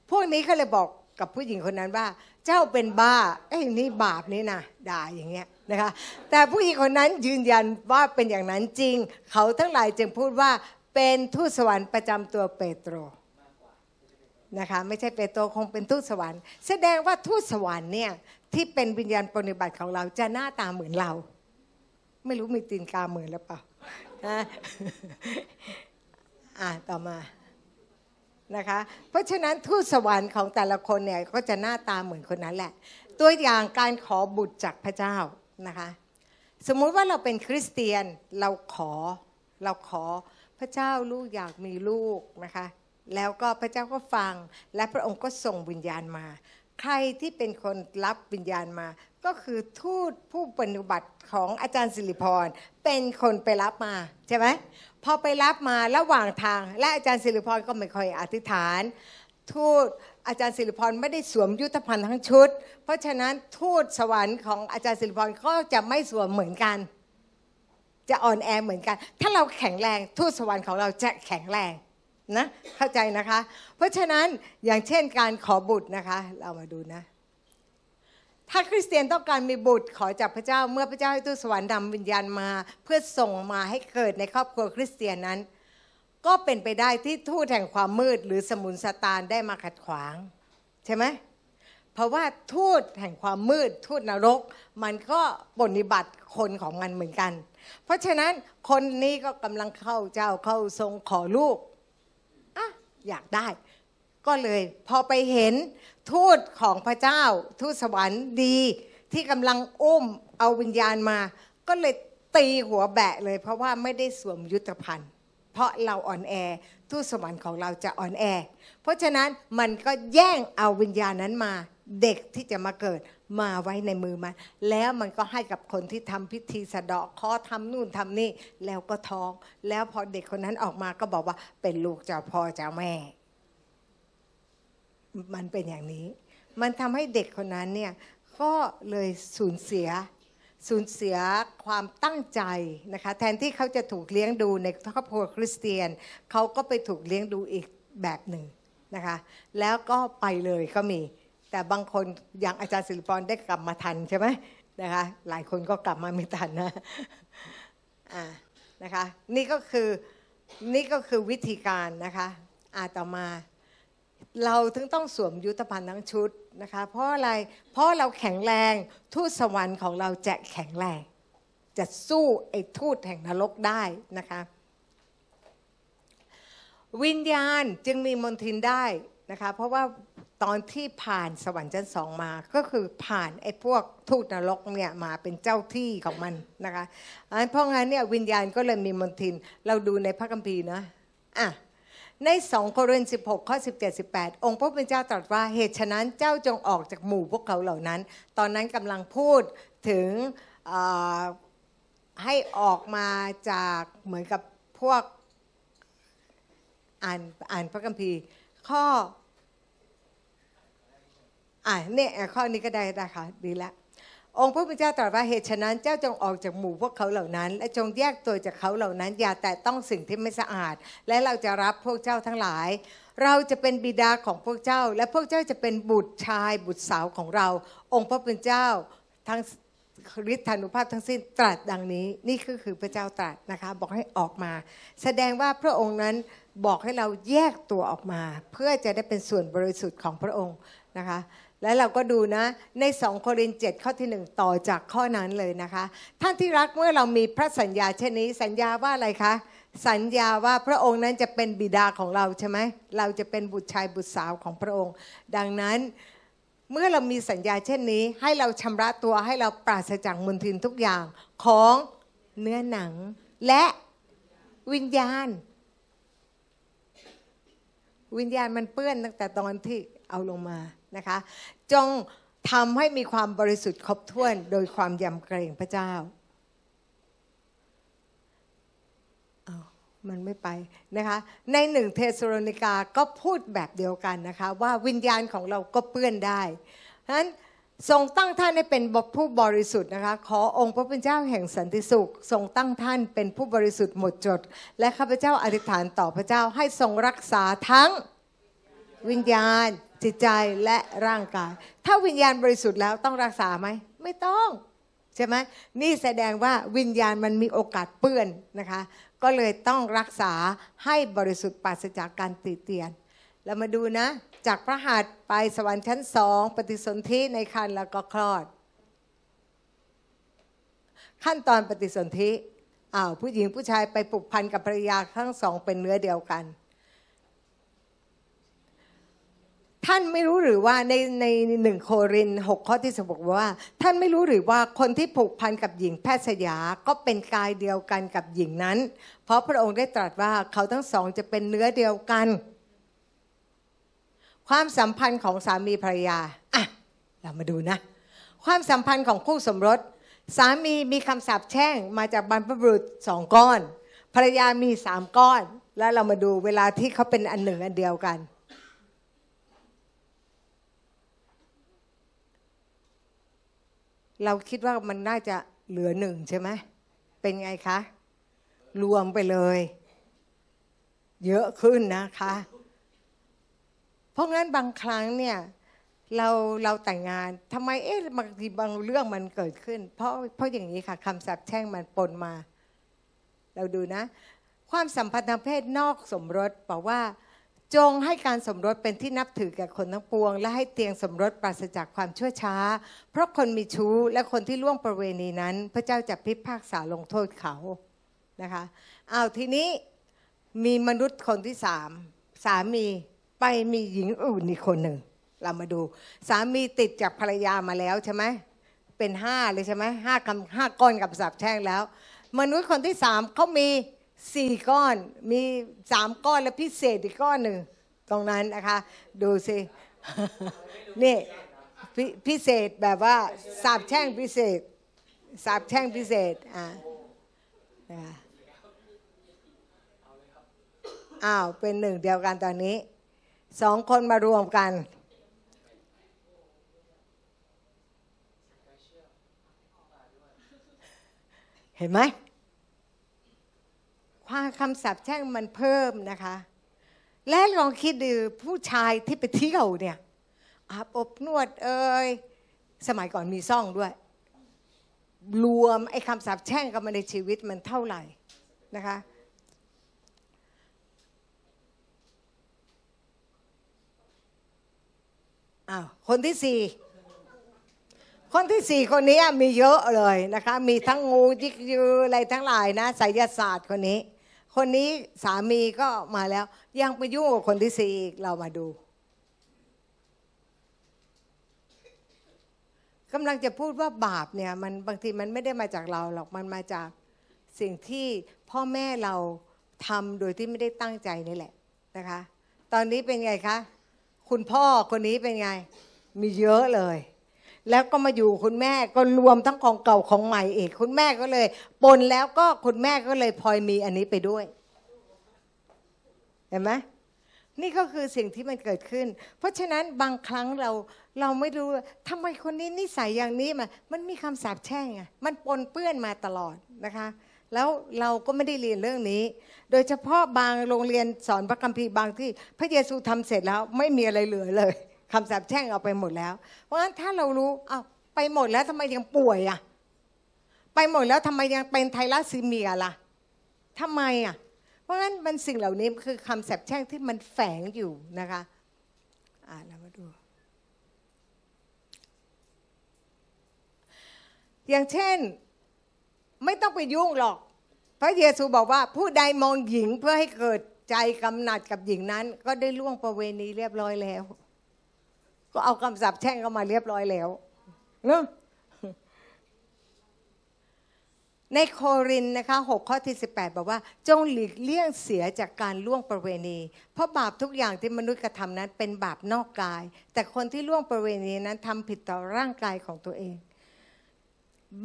[0.09, 0.87] พวกนี้เขาเลยบอก
[1.19, 2.07] กับผู้หญิงคนนั้นว่า
[2.45, 3.15] เจ้าเป็นบ้า
[3.49, 5.91] ไอ้นี่บาปนี่นะด่าอย่างเงี้ยนะคะ
[6.29, 8.95] แต่ผู้หญิงคนนั้นยืนยันว่าเป็นอย่างนั้นจริง
[9.31, 10.51] เขาทั้งหลายจึงพูดว่า
[10.95, 12.95] เป็นทูตสวรรค์ประจำตัวเปโตร
[14.59, 18.11] นะคะไม่ใช่เปโตรคงเป็นทูตสวรรค์ แสดงว่าทูตสวรรค์เนี่ย
[18.53, 21.11] ที่เป็นวิญญาณปฏิบัติของเราจะหน้าตาเหมือนเรา
[22.25, 23.59] ไม่รู้มีตีนกาเหมือนหรือเปล่า
[26.59, 27.17] อ่าต่อมา
[28.57, 28.79] นะคะ
[29.09, 32.71] เพราะฉะนั้นทูตสวรรค์ของแต่ละคนเนี่ยก็จะหน้าตาเหมือนคนนั้นแหละ
[33.19, 35.15] ตัวอย่างการขอบุตรจากพระเจ้า
[35.67, 35.89] นะคะ
[36.67, 38.05] สมมุติว่าเราเป็นคริสเตียน
[38.39, 38.91] เราขอ
[39.63, 40.03] เราขอ
[40.59, 42.65] พระเจ้าลูกอยากมีลูกนะคะ
[43.15, 44.33] แล้วก็พระเจ้าก็ฟัง
[44.75, 46.25] และพระองค์ก็ส่งวิญญาณมา
[46.81, 48.87] ใครที่เป็นคนรับวิญญาณมา
[49.25, 52.45] ก็คือทูตผู้ปฏิบัติของอาจารย์สิริพร
[52.83, 53.93] เป็นคนไปรับมา
[54.27, 54.47] ใช่ไหม
[55.03, 58.81] พอไปรับมาระหว่างทาง และอาจารย์สิริพรก็ไม่ค่อยอธิษฐาน
[59.53, 59.85] ทูต
[60.27, 62.49] อาจารย์สิริพรไม่ได้สวมยุทธภัณฑ์ทั้งชุด
[62.83, 66.77] เพราะฉะนั้นทูตสวรรค์ของอาจารย์สิริพรก็จะไม่สวมเหมือนกัน
[68.09, 71.71] จะอ่อนแอเหมือนกัน ถ้าเราแข็งแรงทูตสวรรค์ของเราจะแข็งแรง
[72.37, 72.45] นะ
[72.77, 73.39] เข้าใจนะคะ
[73.77, 74.27] เพราะฉะนั้น
[74.65, 77.01] อย่างเช่นการขอบุตรนะคะ เรามาดูนะ
[78.49, 82.49] ถ้าคริสเตียนต้องการมีบุตรขอจากพระเจ้าเมื่อพระเจ้าให้ทูตสวรรค์นำวิญญาณมา
[82.83, 85.39] เพื่อส่งมาให้เกิดในครอบครัวคริสเตียนนั้น
[86.25, 90.15] ก็เป็นไปได้ที่ทูตแห่งความมืด หรือสมุนสตานได้มาขัดขวาง
[90.85, 91.05] ใช่ไหม
[91.93, 94.39] เพราะว่าทูตแห่งความมืด ทูตนรก
[94.83, 95.21] มันก็
[95.59, 97.31] ปฏิบัติคนของมันเหมือนกัน
[97.85, 98.31] เพราะฉะนั้น
[98.69, 101.57] คนนี้ก็กำลังเข้าเจ้าเข้าทรงขอลูก
[103.09, 103.47] อยากได้
[104.27, 105.53] ก็เลยพอไปเห็น
[106.11, 107.21] ทูตของพระเจ้า
[107.61, 108.57] ทูตสวรรค์ดี
[109.13, 110.05] ที่กำลังอุ้ม
[110.39, 111.19] เอาวิญญาณมา
[111.67, 111.93] ก็เลย
[112.35, 115.09] ตีหัวแบะเลย เพราะว่าไม่ได้สวมยุทธภัณฑ์
[115.53, 116.33] เพราะเราอ่อนแอ
[116.91, 118.25] ทูตสวรรค์ของเราจะอ่อนแอ
[118.81, 121.53] เพราะฉะนั้นมันก็แย่งเอาวิญญาณนั้นมา
[122.01, 122.99] เด็กที่จะมาเกิด
[123.39, 124.33] มาไว้ในมือมัน
[124.69, 128.29] แล้วมันก็ให้กับคนที่ทำพิธีสะเดาะเคอทำนู่นทำนี่
[128.65, 129.31] แล้วก็ท้อง
[129.67, 132.93] แล้วพอเด็กคนนั้นออกมาก็บอกว่าเป็นลูกเจ้าพ่อเจ้าแม่
[135.35, 136.07] มันเป็นอย่างนี้
[136.61, 137.91] มันทำให้เด็กคนนั้นเนี่ย
[138.39, 138.53] ก็
[138.91, 139.89] เลยสูญเสีย
[140.67, 141.17] สูญเสีย
[141.65, 142.41] ความตั้งใจ
[142.93, 145.89] นะคะ แทนที่เขาจะถูกเลี้ยงดูในครอบครัวคริสเตียน
[146.31, 147.65] เขาก็ไปถูกเลี้ยงดูอีก
[148.01, 148.45] แบบหนึ่ง
[148.95, 149.17] นะคะ
[149.59, 151.01] แล้วก็ไปเลยก็มี
[151.51, 152.05] แต่บางคน
[152.41, 154.27] อย่างอาจารย์ศิริพรได้กลับมาทันใช่ไหม
[154.81, 156.71] นะคะหลายคนก็กลับมาไม่ทันนะ
[158.13, 158.23] อ่า
[158.83, 159.03] นะคะ
[159.35, 159.87] นี่ก็คือ
[160.73, 162.27] นี่ก็คือวิธีการนะคะ
[162.75, 163.27] อ่าต่อมา
[164.45, 166.29] เราถึงต้องสวมยุทธภัณฑ์ทั้งชุด
[166.61, 167.31] นะคะเพราะอะไร
[167.71, 168.73] เพราะเราแข็งแรง
[169.13, 170.99] ทูตสวรรค์ของเราจะแข็งแรง
[171.77, 173.81] จะสู้ไอ้ทูตแห่งนรกได้
[174.17, 174.41] นะคะ
[177.03, 178.83] วิญญาณจึงมีมนทินได้
[179.31, 179.83] นะคะเพราะว่า
[180.43, 186.33] ตอนที่ผ่านสวรรค์ชั้นสองมา ก็คือผ่านไอ้พวกทูตนรกเนี่ยมาเป็นเจ้าที่ของมัน
[186.65, 186.85] นะคะ
[187.49, 189.35] เพราะงั้นเนี่ยวิญญาณก็เลยมีมนทิน
[189.67, 190.81] เราดูในพระคัมภีร์นะ
[191.39, 191.49] อะ
[192.25, 197.99] ใน2โครินธ์16 ข้อ 17 18 องค์พระผู้เป็นเจ้าตรัสว่าเหตุฉะนั้นเจ้าจงออกจากหมู่พวกเขาเหล่านั้น
[198.37, 199.41] ตอนนั้นกำลังพูด
[199.89, 200.07] ถึง
[202.23, 203.07] ให้ออกมา
[203.51, 204.41] จากเหมือนกับ
[204.81, 205.01] พวก
[207.03, 207.19] อ่าน
[207.51, 208.19] อ่านพระคัมภีร์
[208.69, 208.85] ข้อ
[211.67, 213.73] อ่าเนี่ยข้อนี้ก็ได้นะคะดีแล้ว
[214.39, 220.75] องค์พระผู้เป็นเจ้าตรัสว่าเหตุฉะนั้นเจ้าจงออกจากหมู่พวกเขาเหล่านั้น และจงแยกตัวจากเขาเหล่านั้น อย่าแต่ต้องสิ่งที่ไม่สะอาด
[221.07, 222.69] และเราจะรับพวกเจ้าทั้งหลาย
[223.23, 227.47] เราจะเป็นบิดาของพวกเจ้า และพวกเจ้าจะเป็นบุตรชายบุตรสาวของเรา
[227.93, 228.67] องค์พระผู้เป็นเจ้า
[229.27, 229.39] ทั้ง
[230.33, 234.51] ฤทธานุภาพทั้งสิ้นตรัสดังนี้ นี่คือคือพระเจ้าตรัสนะคะ บอกให้ออกมา
[235.03, 236.15] แสดงว่าพระองค์นั้น
[236.65, 240.57] บอกให้เราแยกตัวออกมา เพื่อจะได้เป็นส่วนบริสุทธิ์ของพระองค์
[240.97, 241.19] นะคะ
[241.61, 242.43] แล้วเราก็ดูนะ
[242.79, 245.83] ใน 2 โครินธ์7ข้อที่ 1 ต่อจากข้อนั้นเลยนะคะ
[246.21, 249.33] ท่านที่รักเมื่อเรามีพระสัญญาเช่นนี้สัญญาว่าอะไรคะ
[249.87, 252.57] สัญญาว่าพระองค์นั้นจะเป็นบิดาของเราใช่ไหม
[252.97, 254.93] เราจะเป็นบุตรชายบุตรสาวของพระองค์
[255.35, 255.77] ดังนั้น
[256.71, 261.03] เมื่อเรามีสัญญาเช่นนี้ ให้เราชำระตัวให้เราปราศจากมลทินทุกอย่าง
[261.45, 261.75] ของ
[262.41, 262.91] เนื้อหนัง
[263.47, 263.63] และ
[264.73, 265.27] วิญญาณ
[268.19, 270.59] วิญญาณมันเปื้อนตั้งแต่ตอนที่เอาลงมา
[270.97, 271.17] นะคะ
[271.73, 271.87] จง
[272.51, 275.91] ทำให้มีความบริสุทธิ์ครบถ้วน โดยความยำเกรงพระเจ้า
[279.45, 279.57] เอา
[280.09, 280.47] มันไม่ไป
[280.97, 281.17] นะคะ
[281.51, 286.41] ในหนึ่งเทสโลนิกาก็พูดแบบเดียวกันนะคะ ว่าวิญญาณของเราก็เปื้อนได้
[287.05, 287.27] ฉะนั้น
[287.89, 288.83] ทรงตั้งท่านให้เป็น
[289.15, 294.39] ผู้บริสุทธิ์นะคะ ขอองค์พระผู้เป็นเจ้าแห่งสันติสุข ทรงตั้งท่านเป็นผู้บริสุทธิ์หมดจด
[294.79, 297.89] และข้าพเจ้าอธิษฐานต่อพระเจ้าให้ทรงรักษาทั้ง
[299.09, 299.67] วิญญาณ
[300.03, 300.27] จิตใจ
[300.65, 301.51] และร่างกาย
[301.85, 303.67] ถ้าวิญญาณบริสุทธิ์แล้วต้องรักษาไหม
[304.03, 304.47] ไม่ต้อง
[305.15, 305.35] ใช่ไหม
[305.81, 308.27] นี่แสดงว่าวิญญาณมันมีโอกาสเปื้อน
[308.59, 308.81] นะคะ
[309.23, 310.33] ก็เลยต้องรักษา
[310.85, 312.89] ให้บริสุทธิ์ปราศจากการติเตียน
[313.45, 314.07] แล้วมาดูนะ
[314.47, 318.45] จากพระหัตถ์ไปสวรรค์ชั้นสองปฏิสนธิในคันแล้วก็คลอด
[321.23, 322.31] ขั้นตอนปฏิสนธิ
[322.95, 326.43] อ้าวผู้หญิงผู้ชายไปผูกพันกับภรรยาทั้งสองเป็นเนื้อเดียวกัน
[329.85, 331.25] ท่านไม่รู้หรือว่าในใน
[331.63, 333.47] หนึ่งโครินหกข้อที่สบอกว่า
[333.81, 338.77] ท่านไม่รู้หรือว่าคนที่ผูกพันกับหญิงแพทย์สยาก็เป็นกายเดียวกันกับหญิงนั้น
[339.25, 342.27] เพราะพระองค์ได้ตรัสว่าเขาทั้งสองจะเป็นเนื้อเดียวกัน
[344.49, 346.19] ความสัมพันธ์ของสามีภรรยา
[346.55, 346.63] อะ
[347.21, 347.77] เรามาดูนะ
[348.45, 349.79] ความสัมพันธ์ของคู่สมรส
[350.37, 353.59] สามีมีคำสาปแช่งมาจากบรรพบุรุษสองก้อน
[354.15, 355.41] ภรรยามีสามก้อน
[355.77, 358.17] แล้วเรามาดูเวลาที่เขาเป็นอันหนึ่งอันเดียวกัน
[364.23, 365.37] เราคิดว่ามันน่าจะ
[365.69, 366.49] เหลือหนึ่งใช่ไหม
[367.21, 367.79] เป็นไงคะ
[368.83, 369.59] รวมไปเลย
[371.25, 372.33] เยอะขึ้นนะคะ
[374.15, 375.37] เพราะงั้นบางครั้งเนี่ย
[376.17, 376.29] เรา
[376.63, 382.33] เราแต่งงานทำไมเอ๊ะบางทีบางเรื่องมันเกิดขึ้น เพราะเพราะอย่างนี้ค่ะคำสาปแช่งมันปนมา
[383.55, 384.03] เราดูนะ
[384.71, 387.01] ความสัมพันธ์ทางเพศนอกสมรสบอกว่า
[387.75, 392.55] จงให้การสมรสเป็นที่นับถือแก่คนทั้งปวง และให้เตียงสมรสปราศจากความชั่วช้า
[393.11, 397.55] เพราะคนมีชู้และคนที่ล่วงประเวณีนั้น พระเจ้าจะพิพากษาลงโทษเขา
[398.41, 398.63] นะคะ
[399.09, 399.67] เอาวทีนี้
[400.65, 401.89] มีมนุษย์คนที่สาม
[402.45, 402.87] สามี
[403.39, 404.97] ไปมีหญิงอื่นอีกคนหนึ่ง
[405.41, 405.81] เรามาดู
[406.29, 408.23] สามีติดจากภรรยามาแล้วใช่ไหม
[408.97, 411.81] เป็นห้าเลยใช่ไหมห้าคำห้าก้อนกับสับแช่งแล้ว
[412.39, 413.69] มนุษย์คนที่สามเขามี
[414.33, 414.95] สี่ก้อน
[415.31, 415.41] มี
[415.91, 417.57] สามก้อนและพิเศษอีกก้อนหนึ่ง
[418.09, 418.77] ตรงนั้นนะคะ
[419.21, 419.57] ดูสิ
[421.03, 421.17] นี่
[421.95, 423.17] พพิเศษแบบว่า
[423.63, 424.59] สาบแช่งพิเศษ
[425.45, 426.65] สาบแช่งพิเศษอ่า
[431.25, 432.75] อ้าวเป็นหนึ่งเดียวกันตอนนี้
[433.61, 434.71] สองคนมารวมกัน
[441.77, 441.99] เห็นไหม
[444.27, 446.35] ความคำสาปแช่งมันเพิ่มนะคะ
[447.29, 448.11] และลองคิดดู
[448.43, 449.97] ผู้ชายที่ไปเที่ยวเนี่ย
[450.71, 452.07] อาบอบนวดเอ่ย
[452.87, 453.91] สมัยก่อนมีซ่องด้วย
[455.43, 458.01] รวมไอ้คำสาปแช่งกันมาในชีวิตมันเท่าไหร่
[458.75, 458.97] นะคะ
[465.69, 466.59] อ้าวคนที่สี่
[468.33, 473.99] คนที่สี่คนนี้มีเยอะเลยนะคะ มีทั้งงูยิกยืออะไรทั้งหลายนะไสยศาสตร์คนนี้
[474.55, 474.89] คนนี้
[475.23, 476.45] สามีก็มาแล้ว
[476.81, 478.67] ยังไปยุ่งกับคนที่สี่อีกเรามาดู
[483.13, 486.87] กำลังจะพูดว่าบาปเนี่ยมันบางทีมันไม่ได้มาจากเราหรอกมันมาจาก
[487.59, 488.07] สิ่งที่
[488.49, 489.15] พ่อแม่เรา
[489.87, 491.53] ทำโดยที่ไม่ได้ตั้งใจนี่แหละ
[491.97, 492.19] นะคะ
[492.73, 493.57] ตอนนี้เป็นไงคะ
[494.29, 495.49] คุณพ่อคนนี้เป็นไง
[496.21, 496.97] มีเยอะเลย
[497.69, 501.47] แล้วก็มาอยู่คุณแม่ก็รวมทั้งของเก่าของใหม่อีก คุณแม่ก็เลย
[501.83, 504.43] ปนแล้วก็คุณแม่ก็เลยพลอยมีอันนี้ไปด้วย
[506.49, 506.71] เห็นไหม
[507.61, 509.07] นี่ก็คือสิ่งที่มันเกิดขึ้น
[509.39, 510.71] เพราะฉะนั้นบางครั้งเรา
[511.19, 517.07] เราไม่รู้ว่าทำไมคนนี้นิสัยอย่างนี้มามันมีคำสาปแช่งไงมันปนเปื้อนมาตลอดนะคะ
[517.55, 519.23] แล้วเราก็ไม่ได้เรียนเรื่องนี้
[519.71, 524.73] โดยเฉพาะบางโรงเรียนสอนพระคัมภีร์บางที่ พระเยซูทำเสร็จแล้วไม่มีอะไรเหลือเลย
[525.13, 526.33] คำสาปแช่งเอาไปหมดแล้ว
[526.65, 527.79] เพราะฉะนั้นถ้าเรารู้เอา
[528.15, 529.59] ไปหมดแล้วทำไมยังป่วยอะ
[530.75, 532.91] ไปหมดแล้วทำไมยังเป็นไทรัสซีเมียล่ะ
[533.79, 534.35] ทำไมอะ
[534.83, 538.41] เพราะฉะนั้นมันสิ่งเหล่านี้คือคำสาปแช่งที่มันแฝงอยู่นะคะ
[539.47, 540.05] อ่าเรามาดู
[544.69, 545.17] อย่างเช่น
[546.45, 547.37] ไม่ต้องไปยุ่งหรอก
[548.05, 554.23] ระเยซูบอกว่าผู้ใดมองหญิงเพื่อให้เกิดใจกำหนัดกับหญิงนั้น ก็ได้ล่วงประเวณีเรียบร้อยแล้ว
[555.53, 557.29] ก็เอาคำสาปแช่งเข้ามาเรียบร้อยแล้ว
[558.05, 558.23] เนอะ
[561.53, 566.59] ในโครินนะคะ6ข้อที่ 18 บอกว่า จงหลีกเลี่ยงเสียจากการล่วงประเวณี
[566.93, 573.35] เพราะบาปทุกอย่างที่มนุษย์กระทำนั้นเป็นบาปนอกกาย แต่คนที่ล่วงประเวณีนั้นทำผิดต่อร่างกายของตัวเอง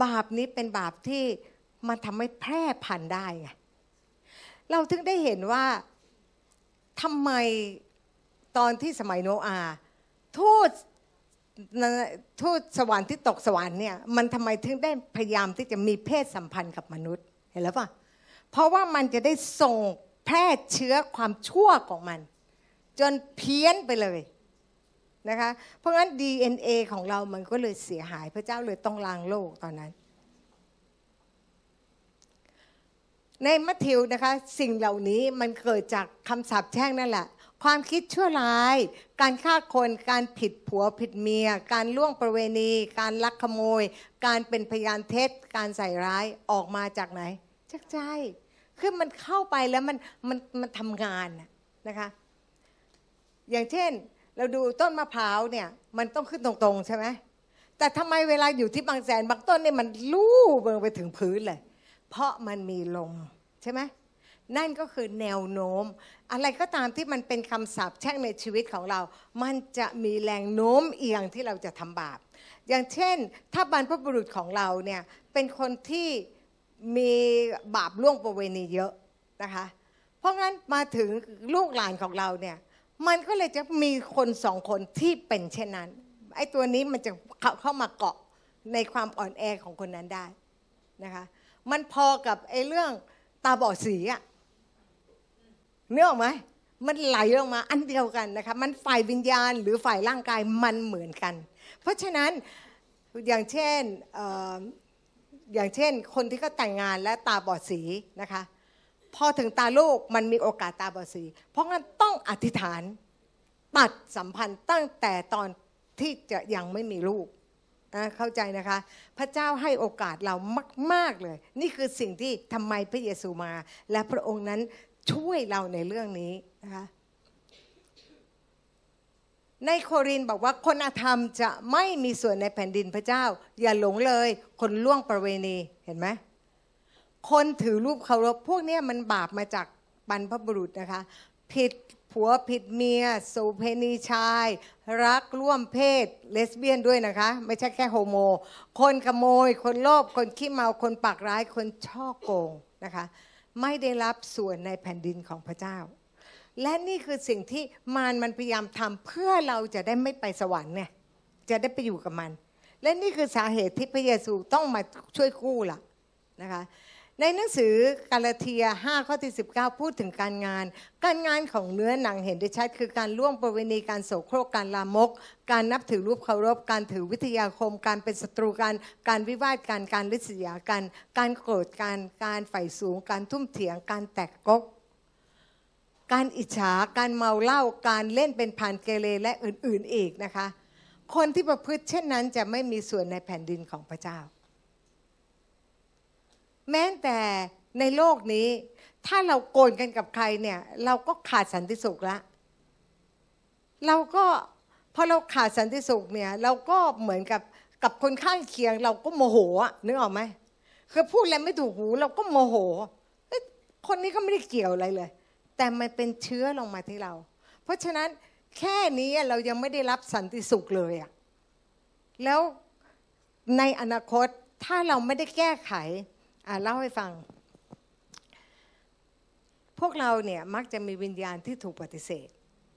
[0.02, 1.24] บาปนี้เป็นบาปที่
[1.88, 3.48] มันทำให้แพร่พันธุ์ได้ไง
[4.70, 5.64] เราถึงได้เห็นว่า
[7.02, 7.30] ทำไม
[8.58, 9.74] ตอนที่สมัยโนอาห์
[10.38, 10.70] ทูต
[12.40, 17.86] ทูตสวรรค์ที่ตกสวรรค์เนี่ยมันทำไมถึงได้พยายามที่จะมีเพศสัมพันธ์กับมนุษย์เห็นแล้วปะ
[18.50, 19.76] เพราะว่ามันจะได้ส่ง
[20.26, 22.20] แพร่เชื้อความชั่วของมัน
[23.00, 24.20] จนเพี้ยนไปเลย
[25.28, 29.90] นะคะเพราะงั้น DNA ของเรามันก็เลยเสียหายพระเจ้าเลยต้องล้างโลกตอนนั้น
[33.44, 37.26] ในมัทธิวนะคะ สิ่งเหล่านี้มันเกิดจากคำสาปแช่งนั่นแหละ
[37.62, 38.76] ความคิดชั่วร้าย
[39.20, 43.82] การฆ่าคนการผิดผัวผิดเมีย การล่วงประเวณี การลักขโมย
[44.26, 47.22] การเป็นพยานเท็จ การใส่ร้ายออกมาจากไหน
[47.72, 47.98] จากใจ
[48.78, 49.96] คือมันเข้าไปแล้วมัน
[50.28, 51.48] มันมันทำงานนะ
[51.88, 52.08] นะคะ
[53.50, 53.90] อย่างเช่น
[54.36, 57.06] เราดูต้นมะพร้าวเนี่ย มันต้องขึ้นตรงๆใช่ไหม
[57.78, 61.60] แต่ทำไมเวลาอยู่ที่บางแสนบางต้นเนี่ยมันลู่เบิงไปถึงพื้นเลย
[62.10, 63.12] เพราะมันมีลม
[63.62, 63.80] ใช่ไหม
[64.56, 65.84] นั่นก็คือแนวโน้ม
[66.32, 69.00] อะไรก็ตามที่มันเป็นคำสาปแช่งในชีวิตของเรา
[69.42, 72.18] มันจะมีแรงโน้มเอียงที่เราจะทำบาป
[72.68, 73.16] อย่างเช่น
[73.54, 75.00] ถ้าบรรพบุรุษของเราเนี่ย
[75.32, 76.08] เป็นคนที่
[76.96, 77.12] มี
[77.76, 78.92] บาปล่วงประเวณีเยอะ
[79.42, 79.64] นะคะ
[80.18, 81.08] เพราะงั้นมาถึง
[81.54, 82.56] ลูกหลานของเราเนี่ย
[83.06, 85.88] มันก็เลยจะมีคนสองคนที่เป็นเช่นนั้น
[86.36, 88.16] ไอ้ตัวนี้มันจะเข้าเข้ามาเกาะ
[88.72, 90.24] ในความอ่อนแอของคนนั้นได้
[91.04, 91.24] นะคะ
[91.70, 92.90] มันพอกับไอ้เรื่อง
[93.44, 94.20] ตาบอดสีอะ
[95.92, 96.26] เนื้อออกไหม
[96.86, 101.34] มันไหลออกมาอันเดียวกันนะคะมันฝ่ายวิญญาณหรือฝ่ายร่างกายมันเหมือนกัน
[101.80, 102.30] เพราะฉะนั้น
[103.26, 103.80] อย่างเช่น
[105.54, 107.80] อย่างเช่น คนที่เขาแต่งงานและตาบอดสี
[108.20, 108.42] นะคะ
[109.14, 112.82] พอถึงตาลูกมันมีโอกาสตาบอดสี เพราะงั้นต้องอธิษฐาน
[113.76, 115.48] ตัดสัมพันธ์ตั้งแต่ตอน
[116.00, 117.26] ที่จะยังไม่มีลูก
[117.94, 118.78] นะเข้าใจนะคะ
[119.18, 120.34] พระเจ้าให้โอกาสเรา
[120.92, 123.52] มาก ๆเลย นี่คือสิ่งที่ทำไมพระเยซูมา
[123.92, 124.60] และพระองค์นั้น
[125.12, 126.32] ช่วยเราในเรื่องนี้
[126.64, 126.84] นะคะ
[129.66, 133.24] ในโครินบอกว่าคนอธรรมจะไม่มีส่วนในแผ่นดินพระเจ้า
[133.60, 134.28] อย่าหลงเลย
[134.60, 136.08] คนล่วงประเวณีเห็นไหม
[137.30, 139.66] คนถือรูปเคารพพวกนี้มันบาปมาจาก
[140.10, 141.00] บรรพบุรุษนะคะ
[141.52, 141.72] ผิด
[142.12, 144.46] ผัวผิดเมียสูเพณีชาย
[145.04, 148.16] รักร่วมเพศเลสเบี้ยนด้วยนะคะ ไม่ใช่แค่โฮโม
[148.80, 152.52] คนขโมย คนโลภคนขี้เมาคนปากร้ายคนช่อโกง
[152.84, 153.04] นะคะ
[153.60, 155.78] ไม่ได้รับส่วนในแผ่นดินของพระเจ้า
[156.62, 157.62] และนี่คือสิ่งที่
[157.94, 160.90] มารมันพยายามทำเพื่อเราจะได้ไม่ไปสวรรค์เนี่ย
[161.50, 162.30] จะได้ไปอยู่กับมัน
[162.82, 164.80] และนี่คือสาเหตุที่พระเยซูต้องมา
[165.16, 165.78] ช่วยกู้ล่ะ
[166.42, 166.62] นะคะ
[167.22, 167.74] ในหนังสือ
[168.12, 170.64] กาลาเทีย 5 ข้อที่ 19 พูดถึงการงาน
[171.04, 175.10] การงานของเนื้อหนังเห็นได้ชัดคือการล่วงประเวณีการโสโครกการลามก
[175.52, 178.74] การนับถือรูปเคารพ การถือวิทยาคม การเป็นศัตรูกัน
[179.08, 180.82] การวิวาทกันการลิษยากัน
[181.18, 184.62] การโกรธกันการใฝ่สูง การทุ่มเถียง การแตกกก
[186.12, 190.46] การอิจฉาการเมาเหล้าการเล่นเป็นผ่านเกเรและอื่นๆอีกนะคะ
[191.14, 194.20] คนที่ประพฤติเช่นนั้นจะไม่มีส่วนในแผ่นดินของพระเจ้า
[196.70, 197.18] แม้แต่
[197.78, 198.48] ในโลกนี้
[199.06, 202.16] ถ้าเราโกนกันกับใครเนี่ย เราก็ขาดสันติสุขละ
[203.86, 204.24] เราก็
[204.94, 207.42] พอเราขาดสันติสุขเนี่ย เราก็เหมือนกับ
[207.82, 210.20] กับคนข้างเคียง เราก็โมโหอะนึกออกไหม
[210.92, 212.56] คือพูดอะไรไม่ถูกหู เราก็โมโห
[213.86, 215.10] คนนี้ก็ไม่ได้เกี่ยวอะไรเลย
[215.56, 217.12] แต่มันเป็นเชื้อลงมาที่เรา
[217.64, 218.08] เพราะฉะนั้น
[218.58, 221.10] แค่นี้เรายังไม่ได้รับสันติสุขเลยอะ
[222.24, 222.40] แล้ว
[223.58, 224.26] ในอนาคต
[224.64, 225.72] ถ้าเราไม่ได้แก้ไข
[226.62, 227.10] เล่าให้ฟัง
[229.80, 232.28] พวกเราเนี่ยมักจะมีวิญญาณที่ถูกปฏิเสธ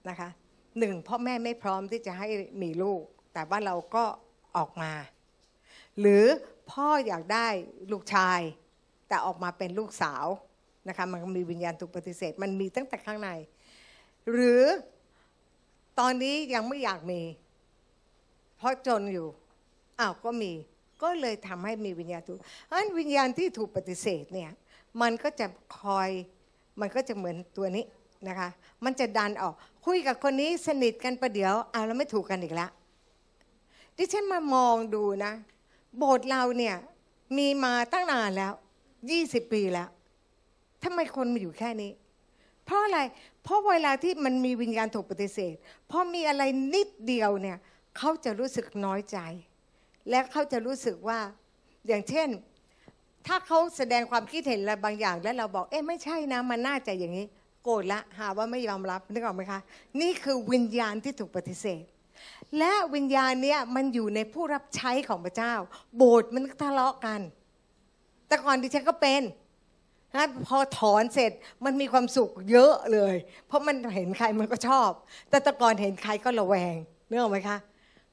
[0.09, 0.29] นะคะ
[0.79, 2.27] หนึ่งพ่อแม่ไม่พร้อมที่จะให้
[2.61, 3.01] มีลูก
[3.33, 4.03] แต่ว่าเราก็
[4.57, 4.93] ออกมา
[5.99, 6.25] หรือ
[6.71, 7.47] พ่ออยากได้
[7.91, 8.39] ลูกชาย
[9.07, 10.25] แต่ออกมาเป็นลูกสาว
[10.87, 13.29] นะคะมันมีวิญญาณถูกปฏิเสธ มันมีตั้งแต่ข้างใน
[14.31, 14.63] หรือ
[15.99, 17.21] ตอนนี้ยังไม่อยากมี
[18.57, 19.27] เพราะจนอยู่
[19.99, 20.51] อ้าวก็มี
[21.03, 22.39] ก็เลยทำให้มีวิญญาณถูก
[22.71, 24.51] อันวิญญาณที่ถูกปฏิเสธเนี่ย
[25.01, 25.47] มันก็จะ
[25.79, 26.09] คอย
[26.79, 27.85] มันก็จะเหมือนตัวนี้
[28.27, 28.49] นะคะ
[28.85, 29.53] มันจะดันออก
[29.85, 32.69] คุยกับคนนี้สนิทกันประเดี๋ยวเอาแล้วไม่ถูกกันอีกแล้ว
[33.97, 35.33] ดิฉันมามองดูนะ
[35.97, 36.75] โบสถ์เราเนี่ย
[37.37, 38.53] มีมาตั้งนานแล้ว
[39.03, 39.89] 20ปีแล้ว
[40.83, 41.91] ทำไมคนมาอยู่แค่นี้
[42.65, 42.99] เพราะอะไร
[43.43, 45.55] เพราะเวลาที่มันมีวิญญาณถูกปฏิเสธ
[45.89, 47.57] พอมีอะไรนิดเดียวเนี่ย
[47.97, 49.17] เขาจะรู้สึกน้อยใจ
[50.09, 51.19] และเขาจะรู้สึกว่า
[51.87, 52.29] อย่างเช่น
[53.27, 57.25] ถ้าเขาแสดงความคิดเห็นอะไรบางอย่าง แล้วเราบอกเอ๊ะไม่ใช่นะ มันน่าจะอย่างนี้
[57.63, 59.59] โกรธละหาว่าไม่ยอมรับนึกออกไหมคะ
[60.01, 61.83] นี่คือวิญญาณที่ถูกปฏิเสธ
[62.59, 65.53] และวิญญาณเนี้ยมันอยู่ในผู้รับใช้ของพระเจ้า
[65.97, 67.19] โบสถ์มันทะเลาะกัน
[68.27, 69.21] แต่ก่อนดิฉันก็เป็น
[70.15, 71.31] นะพอถอนเสร็จ
[71.65, 73.15] มันมีความสุขเยอะเลย
[73.47, 74.89] เพราะมันเห็นใครมันก็ชอบ
[75.29, 76.75] แต่แต่ก่อนเห็นใครก็ระแวง
[77.09, 77.57] นึกออกไหมคะ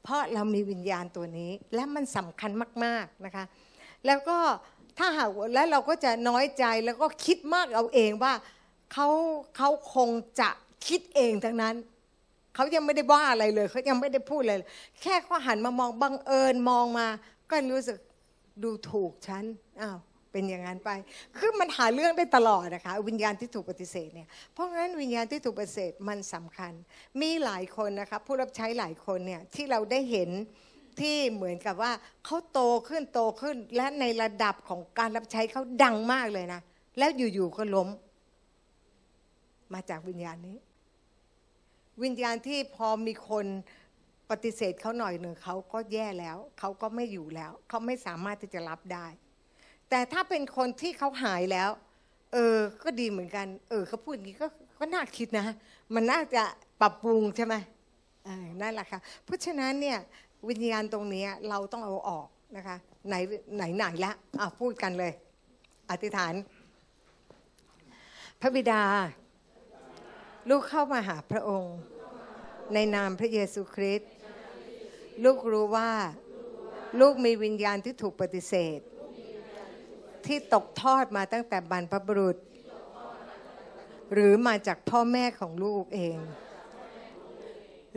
[0.02, 2.50] เพราะเรามีวิญญาณตัวนี้ และมันสำคัญ
[2.84, 3.44] มาก ๆนะคะ
[4.06, 4.38] แล้วก็
[4.98, 8.32] ถ้าหากแล้วเราก็จะน้อยใจแล้วก็คิดมากเอาเองว่า
[8.92, 9.08] เขา
[9.56, 10.10] เขาคง
[10.40, 10.50] จะ
[10.86, 11.74] คิดเองทั้งนั้น
[12.54, 14.58] เขายังไม่ได้ว่าอะไรเลยเขายังไม่ได้พูดเลย
[15.02, 17.06] แค่เขาหันมามองบังเอิญมองมา
[17.50, 17.98] ก็รู้สึก
[18.62, 19.44] ดูถูกฉัน
[19.80, 19.98] อ้าว
[20.32, 20.90] เป็นอย่างนั้นไป
[21.38, 26.72] คือมันหาเรื่องได้ตลอดนะคะ วิญญาณที่ถูกปฏิเสธเนี่ย เพราะงั้นวิญญาณที่ถูกปฏิเสธมันสำคัญ
[27.20, 30.30] มีหลายคนนะคะผู้รับใช้หลายคนเนี่ยที่เราได้เห็น
[31.00, 31.92] ที่เหมือนกับว่า
[32.24, 36.60] เขาโตขึ้นโตขึ้น และในระดับของการรับใช้เขาดังมากเลยนะ
[36.98, 37.88] แล้วอยู่ๆก็ล้ม
[39.72, 40.56] มาจากวิญญาณนี้
[42.02, 43.46] วิญญาณที่พอมีคน
[44.30, 49.06] ปฏิเสธเขาหน่อยหนึ่งเขาก็แย่แล้ว เขาก็ไม่อยู่แล้ว เขาไม่สามารถที่จะรับได้
[49.90, 51.70] แต่ถ้าเป็นคนที่เขาหายแล้ว
[52.32, 54.46] เออ ก็ดีเหมือนกัน เออเขาพูดอย่างนี้ก็
[54.78, 55.46] ก็น่าคิดนะ
[55.94, 56.42] มันน่าจะ
[56.80, 57.54] ปรับปรุงใช่ไหม
[58.60, 59.98] นั่นแหละค่ะ เพราะฉะนั้นเนี่ย
[60.48, 62.76] วิญญาณตรงนี้เราต้องเอาออกนะคะ
[63.08, 63.14] ไหน
[63.56, 65.12] ไหนไหนละอะพูดกันเลย
[65.90, 66.34] อธิษฐาน
[68.40, 68.82] พระบิดา
[70.50, 71.76] ลูกเข้ามาหาพระองค์
[72.74, 74.10] ในนามพระเยซูคริสต์
[75.24, 75.90] ลูกรู้ว่า
[77.00, 78.78] ลูกมีวิญญาณที่ถูกปฏิเสธ
[80.30, 82.36] ที่ตกทอดมาตั้งแต่บรรพบุรุษ
[84.12, 86.18] หรือมาจากพ่อแม่ของลูกเอง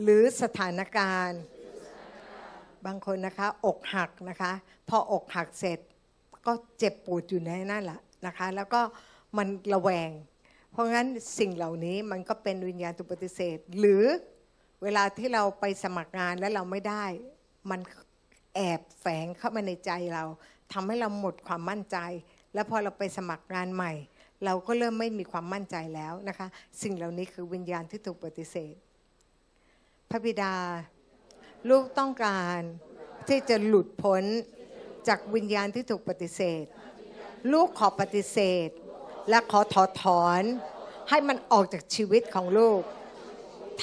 [0.03, 1.41] หรือสถานการณ์
[2.85, 4.51] บางคนนะคะ อกหักนะคะ
[4.89, 5.79] พออกหักเสร็จ
[6.45, 8.81] ก็เจ็บปวดอยู่ในนั่นแหละนะคะ แล้วก็
[9.37, 10.09] มันระแวง
[10.71, 11.07] เพราะงั้น
[11.39, 14.03] สิ่งเหล่านี้มันก็เป็นวิญญาณตุปฏิเสธ หรือ
[14.83, 17.05] เวลาที่เราไปสมัครงานแล้วเราไม่ได้
[17.69, 17.79] มัน
[18.55, 20.23] แอบแฝงเข้ามาในใจเรา
[20.73, 21.97] ทำให้เราหมดความมั่นใจ
[22.53, 23.93] แล้วพอเราไปสมัครงานใหม่
[24.45, 26.47] เราก็เริ่มไม่มีความมั่นใจแล้วนะคะ
[26.81, 28.75] สิ่งเหล่านี้คือวิญญาณที่ถูกปฏิเสธ
[30.09, 30.55] พระบิดา
[31.69, 32.59] ลูกต้องการ
[33.27, 34.23] ที่จะหลุดพ้น
[35.07, 36.63] จากวิญญาณที่ถูกปฏิเสธ
[37.51, 38.69] ลูกขอปฏิเสธ
[39.29, 40.41] และขอถอดถอน
[41.09, 42.81] ให้มันออกจากชีวิตของลูก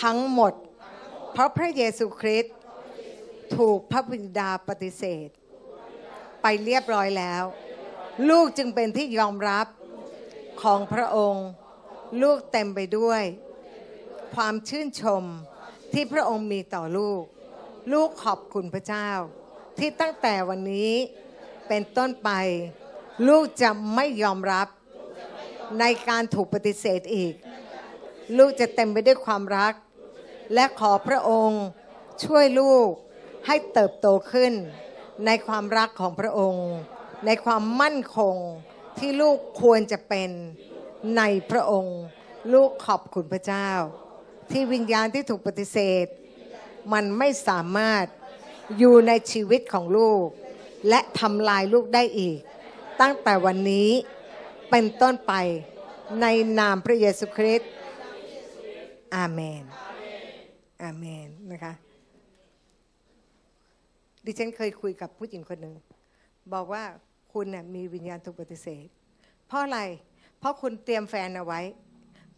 [0.03, 0.53] ทั้งหมด
[1.33, 2.55] เพราะพระเยซูคริสต์
[3.57, 5.29] ถูกพระบิดาปฏิเสธ
[6.43, 7.45] ไปเรียบร้อยแล้ว
[8.31, 9.67] ลูกจึงเป็นที่ยอมรับ
[10.63, 11.47] ของพระองค์
[12.23, 13.23] ลูกเต็มไปด้วย
[14.35, 15.25] ความชื่นชม
[15.93, 17.23] ที่พระองค์มีต่อลูก
[17.93, 19.09] ลูกขอบคุณพระเจ้า
[19.79, 20.93] ที่ตั้งแต่วันนี้
[21.69, 22.31] เป็นต้นไป
[23.29, 24.69] ลูกจะไม่ยอมรับ
[25.81, 27.35] ในการถูกปฏิเสธอีก
[28.39, 29.73] ลูกจะเต็มไปด้วยความรัก
[30.55, 31.63] และขอพระองค์
[32.25, 32.89] ช่วยลูก
[33.47, 34.53] ให้เติบโตขึ้น
[35.27, 36.71] ในความรักของพระองค์
[37.27, 38.37] ในความมั่นคง
[38.99, 40.31] ที่ลูกควรจะเป็น
[41.17, 41.99] ในพระองค์
[42.55, 43.71] ลูกขอบคุณพระเจ้า
[44.51, 46.07] ที่วิญญาณที่ถูกปฏิเสธ
[46.93, 48.05] มันไม่สามารถ
[48.79, 50.27] อยู่ในชีวิตของลูก
[50.89, 52.39] และทำลายลูกได้อีก
[53.01, 53.91] ตั้งแต่วันนี้
[54.71, 55.33] เป็นต้นไป
[56.21, 56.27] ใน
[56.59, 57.71] นามพระเยซูคริสต์
[59.15, 59.63] อาเมน
[60.83, 61.75] อาเมนนะคะ
[64.25, 65.75] ดิฉันเคยคุยกับผู้หญิงคนหนึ่ง
[66.53, 66.85] บอกว่า
[67.33, 68.87] คุณน่ยมีวิญญาณถูกปฏิเสธ
[69.47, 69.81] เพราะอะไร
[70.39, 71.61] เพราะคุณเตรียมแฟนเอาไว้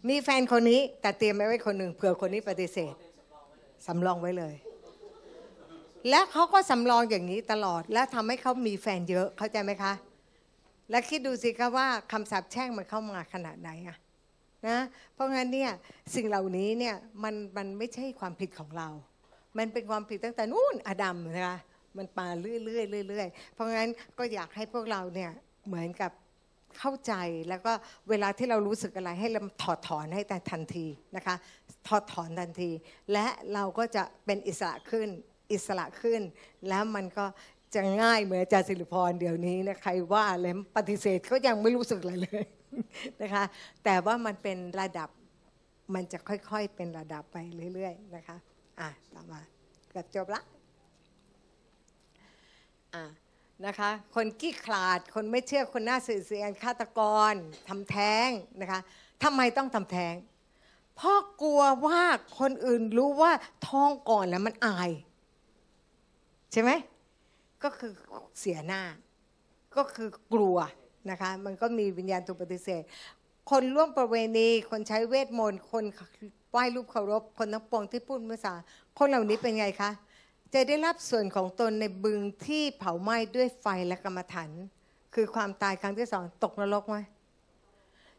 [0.09, 2.95] มีแฟนคนนี้แต่เตรียมไว้คนหนึ่งเผื่อคนนี้ปฏิเสธ
[3.87, 4.55] สำรองไว้เลย
[6.11, 9.93] และเขาก็สำรองอย่างนี้ตลอด และทำให้เขามีแฟนเยอะเข้าใจไหมคะ
[10.91, 13.97] และคิดดูสิคะว่าคำสาปแช่งมันเข้ามาขนาดไหนอะ
[14.69, 14.79] นะ
[15.15, 15.71] เพราะงั้นเนี่ย
[16.15, 18.89] สิ่งเหล่านี้เนี่ยมันมันไม่ใช่ความผิดของเรา
[19.59, 21.59] มันเป็นความผิดตั้งแต่นู่นอดัมนะคะ
[21.97, 23.89] มันมาเรื่อยๆเรื่อยๆเพราะงั้น
[24.19, 25.31] ก็อยากให้พวกเราเนี่ย
[25.67, 26.13] เหมือนกับ
[26.79, 27.15] เข้าใจ
[27.49, 27.73] แล้วก็
[28.11, 30.87] เวลาที่เรารู้สึกอะไรให้เราถอดถอนให้แต่ทันที
[31.17, 31.37] นะคะ
[31.89, 32.71] ถอดถอนทันที
[33.13, 35.09] และเราก็จะเป็นอิสระขึ้น
[35.53, 36.21] อิสระขึ้น
[36.69, 37.27] แล้วมันก็
[37.75, 42.45] จะง่ายเหมือนอาจารย์สิริพรเดี๋ยวนี้นะใครว่าอะไรปฏิเสธก็ยังไม่รู้สึกอะไรเลย
[43.23, 43.45] นะคะ
[43.85, 45.09] แต่ว่ามันเป็นระดับ
[45.95, 47.37] มันจะค่อยๆเป็นระดับไป
[47.75, 48.37] เรื่อยๆนะคะ
[48.81, 49.41] อะต่อมา
[49.91, 50.43] เกือบจบละ
[52.95, 53.05] อะ
[53.67, 57.33] นะคะ คนกี้ขลาด คนไม่เชื่อ คนหน้าสื่อเสียนฆาตกร
[57.69, 58.29] ทำแท้ง
[58.61, 58.81] นะคะ
[59.23, 60.15] ทำไมต้องทำแท้ง
[60.97, 62.03] เพราะกลัวว่า
[62.39, 63.33] คนอื่นรู้ว่า
[63.69, 64.91] ท้องก่อนแล้วมันอาย
[66.53, 66.71] ใช่ไหม
[67.63, 67.93] ก็คือ
[68.41, 68.83] เสียหน้า
[69.77, 70.57] ก็คือกลัว
[71.11, 72.83] นะคะ มันก็มีวิญญาณถูกปฏิเสธ
[73.51, 75.85] คนร่วมประเวณี คนใช้เวทมนต์ คน
[76.51, 78.55] ไหว้รูปเคารพ คนทั้งปวงที่พูดภาษา
[78.99, 79.91] คนเหล่านี้เป็นไงคะ
[80.55, 84.51] จะได้รับส่วนของตนในบึงที่เผาไหม้ด้วยไฟและกรรมฐาน
[85.15, 86.97] คือความตายครั้งที่สองตกนรกไหม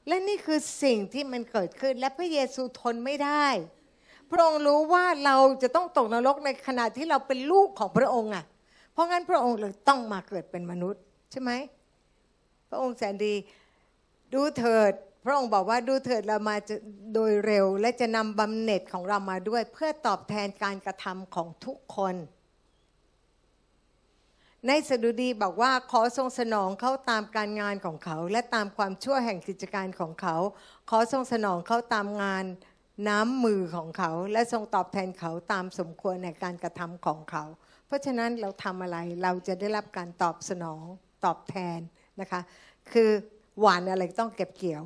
[0.07, 3.45] และนี่คือสิ่งที่มันเกิดขึ้นและพระเยซูทนไม่ได้
[4.31, 8.45] พระองค์รู้ว่าเราจะต้องตกนรกในขณะที่เราเป็นลูกของพระองค์อะ
[8.93, 11.51] เพราะงั้นพระองค์เลยต้องมาเกิดเป็นมนุษย์ใช่ไหม
[12.69, 13.33] พระองค์แสนดี
[14.33, 14.93] ดูเถิด
[15.23, 16.55] พระองค์บอกว่าดูเถิดเรามา
[17.13, 22.15] โดยเร็ว และจะนำบำเหน็จของเรามาด้วย เพื่อตอบแทนการกระทำของทุกคน
[24.67, 30.35] ในสดุดีบอกว่าขอทรงสนองเขาตามการงานของเขา และตามความชั่วแห่งกิจการของเขา
[30.89, 32.45] ขอทรงสนองเขาตามงาน
[33.07, 37.43] น้ำมือของเขา และทรงตอบแทนเขาตามสมควรในการกระทำของเขา
[37.87, 40.83] เพราะฉะนั้นเราทำอะไรเราจะได้รับการตอบสนอง
[41.25, 41.79] ตอบแทน
[42.21, 42.41] นะคะ
[42.91, 43.09] คือ
[43.59, 44.83] หวานอะไรต้องเก็บเกี่ยว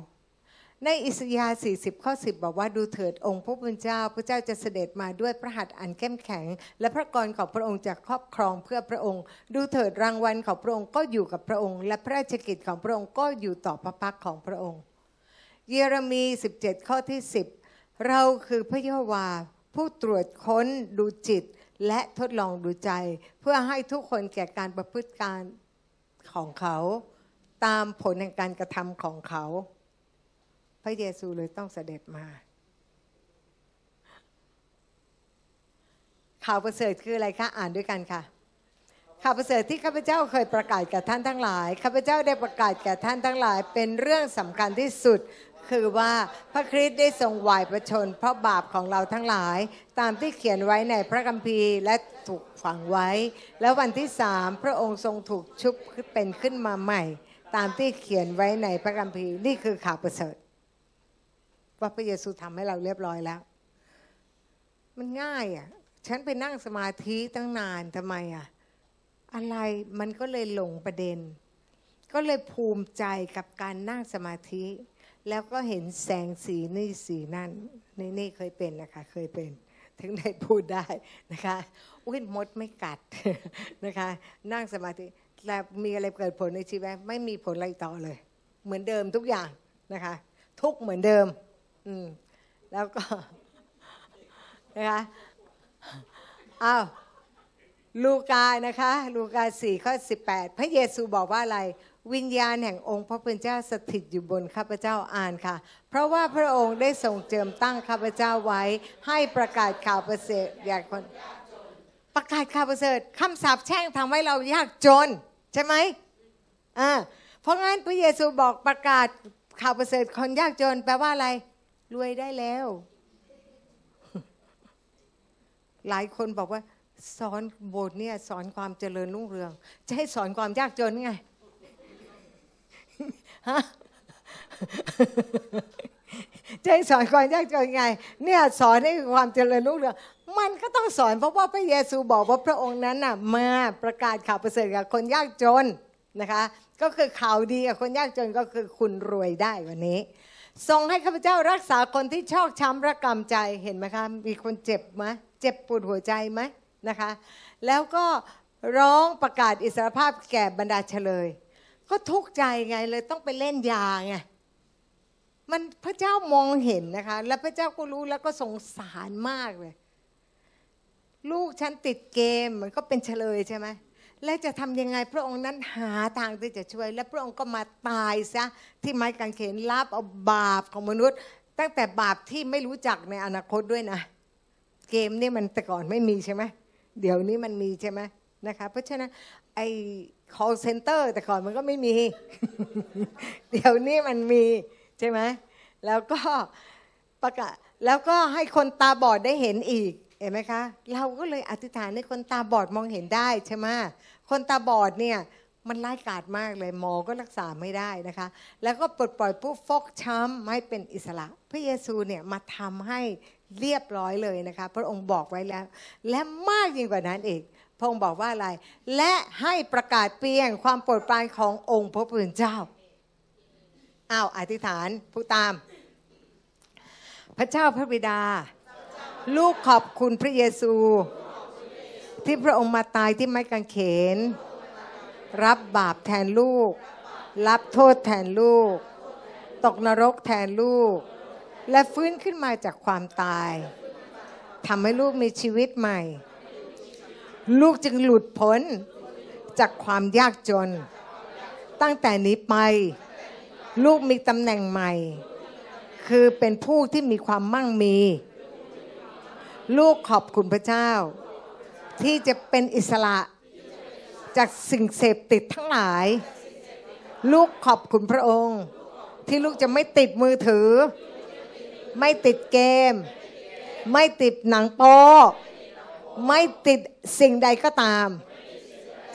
[0.84, 6.46] ในอิสยาห์40 ข้อ 10 บอกว่าดูเถิดองค์พระผู้เป็นเจ้า พระเจ้าจะเสด็จมาด้วยพระหัตถ์อันเข้มแข็ง
[6.80, 9.22] และพระกรของพระองค์จะครอบครองเพื่อพระองค์
[9.54, 14.80] ดูเถิดรางวัลของพระองค์ก็อยู่กับพระองค์ และพระราชกิจของพระองค์ก็อยู่ต่อพระพักของพระองค์
[15.70, 16.24] เยเรมี
[16.56, 17.20] 17 ข้อที่
[17.62, 19.26] 10 เราคือพระยะวา
[19.74, 20.66] ผู้ตรวจค้น
[20.98, 21.44] ดูจิต
[21.86, 22.90] และทดลองดูใจ
[23.40, 25.40] เพื่อให้ทุกคนแก่การประพฤติการ
[26.32, 26.76] ของเขา
[27.66, 29.44] ตามผลแห่งการกระทำของเขา
[30.82, 32.26] พระเยซูเลยต้องเสด็จมา
[36.44, 38.22] ข่าวประเสริฐคืออะไรคะ อ่านด้วยกันค่ะ
[39.22, 45.20] ข่าวประเสริฐที่ข้าพเจ้าเคยประกาศแก่ท่านทั้งหลาย ข้าพเจ้าได้ประกาศแก่ท่านทั้งหลาย เป็นเรื่องสำคัญที่สุด
[45.70, 46.12] คือว่า
[46.52, 49.58] พระคริสต์ได้ทรงวายประชน เพราะบาปของเราทั้งหลาย
[50.00, 51.94] ตามที่เขียนไว้ในพระคัมภีร์และ
[52.28, 53.08] ถูกฝังไว้
[53.60, 55.74] แล้ววันที่สามพระองค์ทรงถูกชุบ
[56.12, 57.02] เป็นขึ้นมาใหม่
[57.56, 60.34] ตามที่เขียนไว้ในพระคัมภีร์นี่คือข่าวประเสริฐ
[61.80, 63.40] ว่าพระเยซูทำให้เราเรียบร้อยแล้ว
[64.98, 65.68] มันง่ายอะ
[66.06, 68.46] ฉันไปนั่งสมาธิตั้งนานทำไมอะ
[69.34, 69.56] อะไร
[70.00, 71.18] มันก็เลยหลงประเด็น
[72.12, 73.04] ก็เลยภูมิใจ
[73.36, 74.64] กับการนั่งสมาธิ
[75.28, 77.50] แล้วก็เห็นแสงสีนี่สีนั่น
[77.98, 79.50] นี่นี่เคยเป็นนะคะ เคยเป็น
[80.00, 80.84] ถึงได้พูดได้
[81.32, 81.56] นะคะ
[82.06, 82.98] อุ้ยมดไม่กัด
[83.84, 84.08] นะคะ
[84.52, 85.06] นั่งสมาธิ
[85.46, 88.16] แล้วมีอะไรเกิดผลในชีวิตไม่มีผลอะไรต่อเลย
[88.64, 89.48] เหมือนเดิมทุกอย่าง
[89.92, 90.14] นะคะ
[90.62, 91.26] ทุกเหมือนเดิม
[91.90, 92.08] อืม
[92.72, 93.04] แล้วก็
[94.76, 95.00] นะคะ
[96.64, 96.84] อ้าว
[98.04, 101.60] ลูกานะคะ ลูกาสี่ข้อสิบแปดพระเยซูบอกว่าอะไร
[102.14, 105.56] วิญญาณแห่งองค์พระผู้เป็นเจ้าสถิตอยู่บนข้าพเจ้าอ่านค่ะ
[105.90, 108.62] เพราะว่าพระองค์ได้ทรงเจิมตั้งข้าพเจ้าไว้
[109.06, 111.02] ให้ประกาศข่าวประเสริฐแก่คน
[112.16, 115.08] ประกาศข่าวประเสริฐคำสาปแช่งทำให้เรายากจน
[115.54, 115.74] ใช่ไหม
[116.80, 116.92] อ่า
[117.42, 119.06] เพราะงั้นพระเยซูบอกประกาศ
[119.62, 121.28] ข่าวประเสริฐคนยากจนแปลว่าอะไร
[121.94, 122.66] รวยได้แล้ว
[125.88, 126.60] หลายคนบอกว่า
[127.18, 129.50] สอนโบสถ์เนี่ย สอนความเจริญรุ่งเรือง
[129.86, 131.10] จะให้สอนความยากจนไง
[133.48, 133.60] ฮะ
[136.64, 137.82] จะให้สอนความยากจนไง
[138.24, 139.96] เนี่ยสอนให้ความเจริญรุ่งเรือง
[140.38, 143.48] มันก็ต้องสอนเพราะว่าพระเยซูบอกว่าพระองค์นั้นน่ะมา
[143.82, 145.64] ประกาศข่าวประเสริฐกับคนยากจน
[146.20, 146.42] นะคะ
[146.82, 150.00] ก็คือข่าวดีกับคนยากจนก็คือคุณรวยได้วันนี้
[150.68, 155.04] ทรงให้ข้าพเจ้ารักษาคนที่ชอกช้ำระกำใจเห็นไหมคะ มีคนเจ็บไหม
[155.40, 156.40] เจ็บปวดหัวใจไหม
[156.88, 157.10] นะคะ
[157.66, 158.04] แล้วก็
[158.78, 161.28] ร้องประกาศอิสรภาพแก่บรรดาเฉลย
[161.88, 164.14] ก็ทุกข์ใจไงเลยต้องไปเล่นยาไง
[165.50, 169.74] มันพระเจ้ามองเห็นนะคะ แล้วพระเจ้าก็รู้แล้วก็สงสารมากเลย
[171.30, 173.66] ลูกฉันติดเกมมันก็เป็นเฉลยใช่ไหม
[174.24, 178.44] และจะทำยังไงพระองค์นั้นหาทางที่จะช่วย และพระองค์ก็มาตายซะ
[178.82, 181.18] ที่ไม้กางเขนรับเอาบาปของมนุษย์
[181.58, 184.00] ตั้งแต่บาปที่ไม่รู้จักในอนาคตด้วยนะ
[184.90, 186.42] เกมนี่มันแต่ก่อนไม่มีใช่ไหม
[187.00, 188.00] เดี๋ยวนี้มันมีใช่ไหม
[188.46, 189.10] นะคะเพราะฉะนั้น
[189.54, 189.66] ไอ้
[190.34, 191.94] call center แต่ก่อนมันก็ไม่มี
[193.52, 194.44] เดี๋ยวนี้มันมี
[194.98, 195.20] ใช่ไหม
[195.86, 196.20] แล้วก็
[197.22, 197.54] ประกาศ
[197.84, 200.62] แล้วก็ให้คนตาบอดได้เห็นอีก เห็นไหมคะ
[200.92, 203.66] เราก็เลยอธิษฐานให้คนตาบอดมองเห็นได้ใช่ไหม
[204.30, 205.18] คนตาบอดเนี่ย
[205.68, 208.26] มันร้ายกาจมากเลยหมอก็รักษาไม่ได้นะคะ
[208.62, 213.00] แล้วก็ปลดปล่อยผู้ฟกช้ำให้เป็นอิสระ พระเยซูเนี่ยมาทำให้
[213.60, 215.64] เรียบร้อยเลยนะคะ พระองค์บอกไว้แล้ว
[216.10, 217.42] และมากยิ่งกว่านั้นอีก
[217.78, 218.48] พระองค์บอกว่าอะไร
[218.96, 222.56] และให้ประกาศเปลี่ยงความโปรดปรานขององค์พระผู้เป็นเจ้า
[224.12, 225.52] อ้าวอธิษฐานผู้ตาม
[227.38, 228.20] พระเจ้าพระบิดา
[229.36, 230.74] ลูกขอบคุณพระเยซู
[232.24, 233.76] ที่พระองค์มาตายที่ไม้กางเข
[234.14, 234.18] น
[235.44, 236.72] รับบาปแทนลูก
[237.46, 238.74] รับโทษแทนลูก
[239.64, 240.96] ตกนรกแทนลูก
[241.70, 243.52] และฟื้นขึ้นมาจากความตาย
[244.66, 246.00] ทำให้ลูกมีชีวิตใหม่
[247.60, 248.60] ลูกจึงหลุดพ้น
[249.58, 250.68] จากความยากจน
[251.82, 252.54] ตั้งแต่นี้ไป
[253.84, 254.92] ลูกมีตำแหน่งใหม่
[256.08, 257.96] คือเป็นผู้ที่มีความมั่งมี
[259.76, 260.90] ลูกขอบคุณพระเจ้า
[262.02, 263.18] ที่จะเป็นอิสระ
[264.36, 266.06] จากสิ่งเสพติดทั้งหลาย
[267.32, 268.60] ลูกขอบคุณพระองค์
[269.28, 270.68] ที่ลูกจะไม่ติดมือถือ
[271.98, 272.58] ไม่ติดเก
[272.92, 272.94] ม
[273.92, 274.98] ไม่ติดหนังโป๊
[276.26, 276.80] ไม่ติด
[277.20, 278.08] สิ่งใดก็ตาม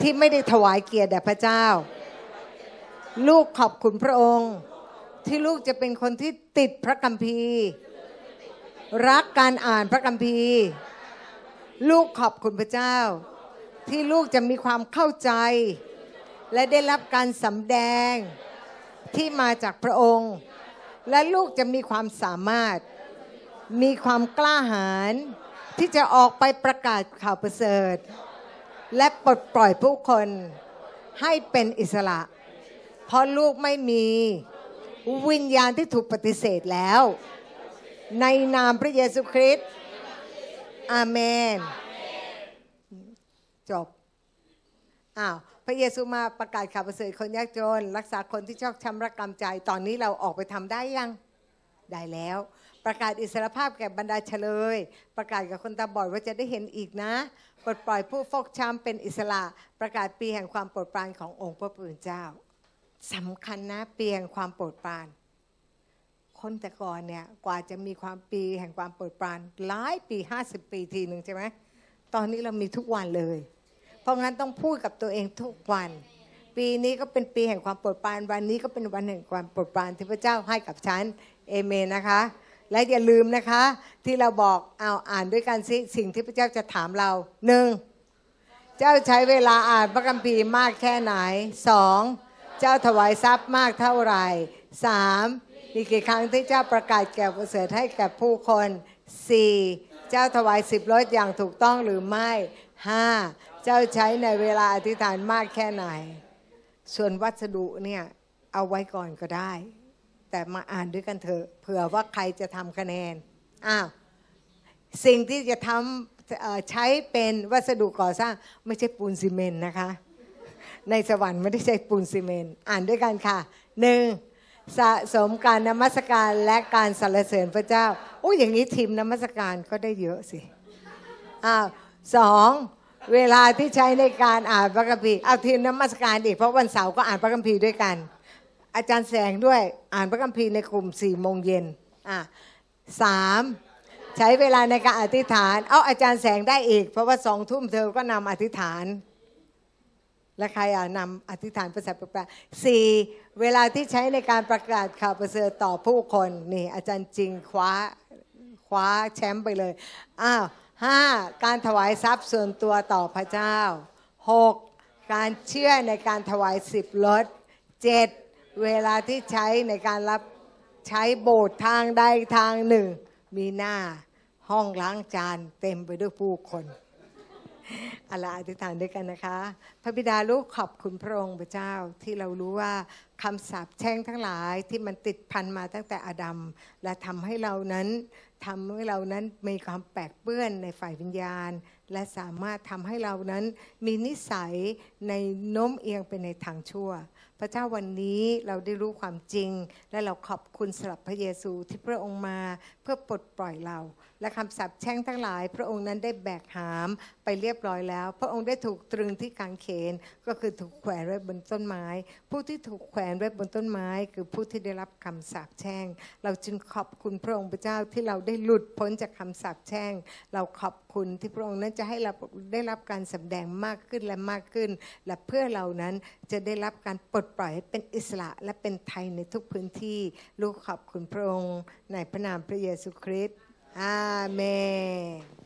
[0.00, 1.64] ที่ไม่ได้ถวายเกียรติแด่พระเจ้า
[3.28, 4.52] ลูกขอบคุณพระองค์
[5.26, 7.64] ที่ลูกจะเป็นคนที่ติดพระคัมภีร์
[9.08, 10.62] รักการอ่านพระคัมภีร์
[11.90, 12.96] ลูกขอบคุณพระเจ้า
[13.88, 15.32] ที่ลูกจะมีความเข้าใจ
[16.52, 17.76] และได้รับการสำแด
[18.12, 18.14] ง
[19.16, 20.32] ที่มาจากพระองค์
[21.10, 22.78] และลูกจะมีความสามารถ
[23.82, 25.14] มีความกล้าหาญ
[25.78, 27.96] ที่จะออกไปประกาศข่าวประเสริฐ
[28.96, 30.28] และปลดปล่อยผู้คน
[31.20, 32.20] ให้เป็นอิสระ
[33.06, 34.06] เพราะลูกไม่มี
[35.30, 37.02] วิญญาณที่ถูกปฏิเสธแล้ว
[38.20, 38.26] ใน
[38.56, 39.66] นามพระเยซูคริสต์
[40.92, 41.18] อาเม
[41.54, 41.56] น
[43.70, 43.86] จบ
[45.18, 45.36] อ้าว
[45.66, 51.10] พระเยซูมาประกาศข่าวประเสริฐคนยากจน รักษาคนที่ชอกช้ำระกำใจ ตอนนี้เราออกไปทำได้ยัง
[51.92, 52.38] ได้แล้ว
[52.86, 54.76] ประกาศอิสรภาพแก่บรรดาเฉลย
[55.16, 57.12] ประกาศกับคนตาบอดว่าจะได้เห็นอีกนะ
[57.64, 59.42] ปลดปล่อยผู้ฟกช้ำเป็นอิสระ
[59.80, 62.24] ประกาศปีแห่งความโปรดปรานขององค์พระผู้เป็นเจ้า
[63.14, 65.06] สำคัญนะ ปีแห่งความโปรดปราน
[66.44, 71.42] คนแต่ก่อนเนี่ยกว่าจะมีความปีแห่งความโปรดปรานหลายปี 50 ปีทีหนึ่งใช่ไหม
[72.14, 73.38] ตอนนี้เรามีทุกวันเลย
[74.02, 75.90] เพราะงั้นต้องพูดกับตัวเองทุกวัน
[76.56, 81.02] ปีนี้ก็เป็นปีแห่งความโปรดปรานวันนี้ก็เป็นวันแห่งความโปรดปรานที่พระเจ้าให้กับฉัน
[81.48, 82.20] เอเมนนะคะ
[82.70, 83.62] และอย่าลืมนะคะ
[84.04, 87.10] ที่เราบอกเอาอ่านด้วยกันสิสิ่งที่พระเจ้าจะถามเรา
[87.46, 87.66] หนึ่ง
[88.78, 91.14] เจ้าใช้เวลาอ่านพระคัมภีร์มากแค่ไหน
[91.68, 92.00] สอง
[92.60, 94.26] เจ้าถวายทรัพย์มากเท่าไหร่
[94.86, 95.26] สาม
[95.76, 98.68] มีกี่ครั้งที่เจ้าประกาศแก่ประเสริฐให้แก่ผู้คน
[99.28, 99.54] สี่
[100.10, 102.30] เจ้าถวายสิบรถอย่างถูกต้องหรือไม่
[102.88, 103.06] ห้า
[103.64, 105.86] เจ้าใช้ในเวลาอธิษฐานมากแค่ไหน
[106.94, 108.02] ส่วนวัสดุเนี่ย
[108.54, 109.52] เอาไว้ก่อนก็ได้
[110.30, 113.14] แต่มาอ่านด้วยกันเถอะเผื่อว่าใครจะทำคะแนน
[113.66, 113.86] อ้าว
[115.04, 118.32] สิ่งที่จะทำใช้เป็นวัสดุก่อสร้าง
[118.66, 119.88] ไม่ใช่ปูนซีเมนต์นะคะ
[120.90, 123.38] ในสวรรค์ไม่ได้ใช้ปูนซีเมนต์อ่านด้วยกันค่ะ
[123.80, 124.02] หนึ่ง
[124.78, 127.86] สะสมการนมัสการและการสรรเสริญพระเจ้า
[128.20, 130.40] โอ้ยอย่างนี้ทีมนมัสการก็ได้เยอะสิ
[131.46, 131.66] อ้าว
[132.16, 132.50] สอง
[133.14, 137.96] เวลาที่ใช้ในการอ่านพระคัมภีร์เอาทีมนมัสการอีกเพราะวันเสาร์ก็อ่านพระคัมภีร์ด้วยกัน
[138.76, 139.60] อาจารย์แสงด้วย
[139.94, 141.64] อ่านพระคัมภีร์ในกลุ่มสี่โมงเย็น
[142.08, 142.18] อะ
[143.02, 143.42] สาม
[144.18, 148.84] ใช้เวลาในการอธิษฐาน เอาอาจารย์แสงได้อีก เพราะว่าสองทุ่มเธอก็นำอธิษฐาน
[150.38, 152.86] และใครอะนำอธิษฐานภาษาแปลกๆสี่
[153.40, 157.72] เวลาที่ใช้ในการประกาศข่าวประเสริฐต่อผู้คนนี่อาจารย์จริงคว้า
[158.68, 159.72] คว้าแชมป์ไปเลย
[160.22, 160.44] อ้าว
[160.84, 161.00] ห้า
[161.44, 163.58] การถวายทรัพย์ส่วนตัวต่อพระเจ้า
[164.30, 164.54] หก
[165.14, 167.24] การเชื่อในการถวายสิบรถ
[167.82, 168.08] เจ็ด
[168.62, 170.22] เวลาที่ใช้ในการรับ
[170.88, 172.04] ใช้โบสถ์ทางใด
[172.36, 172.86] ทางหนึ่ง
[173.36, 173.76] มีหน้า
[174.50, 176.64] ห้องล้างจานเต็มไปด้วยผู้คน
[178.10, 179.38] อาละอธิษฐานด้วยกันนะคะ
[179.82, 182.72] พระบิดาลูกขอบคุณพระองค์พระเจ้าที่เรารู้ว่า
[183.22, 186.38] คำสาปแช่งทั้งหลายที่มันติดพันมาตั้งแต่อาดัม
[186.82, 187.88] และทำให้เรานั้น
[188.46, 191.50] ทำให้เรานั้นมีความแปลกเปื้อนในฝ่ายวิญญาณ
[191.92, 193.44] และสามารถทำให้เรานั้น
[193.86, 194.54] มีนิสัย
[195.08, 195.12] ใน
[195.50, 196.90] โน้มเอียงไปในทางชั่ว
[197.40, 199.50] พระเจ้าวันนี้เราได้รู้ความจริง
[199.90, 202.38] และเราขอบคุณสำหรับพระเยซูที่พระองค์มา
[202.84, 203.78] เพื่อปลดปล่อยเรา
[204.20, 206.88] และคำสาปแช่งทั้งหลาย พระองค์นั้นได้แบกหาม
[207.24, 209.92] ไปเรียบร้อยแล้ว พระองค์ได้ถูกตรึงที่กางเขน
[210.26, 211.86] ก็คือถูกแขวนไว้บนต้นไม้
[212.30, 215.86] ผู้ที่ถูกแขวนไว้บนต้นไม้ คือผู้ที่ได้รับคำสาปแช่ง
[216.24, 219.92] เราจึงขอบคุณพระองค์พระเจ้าที่เราได้หลุดพ้นจากคำสาปแช่ง
[220.34, 222.12] เราขอบคุณที่พระองค์นั้นจะให้เรา
[222.52, 224.70] ได้รับการสำแดงมากขึ้นและมากขึ้น
[225.06, 225.94] และเพื่อเรานั้น
[226.32, 230.00] จะได้รับการปลดปล่อยให้เป็นอิสระและเป็นไทยในทุกพื้นที่
[230.40, 231.58] ลูกขอบคุณพระองค์
[231.92, 233.38] ในพระนามพระเยซูคริสต์
[233.80, 233.98] อา
[234.32, 234.40] เม
[235.42, 235.43] น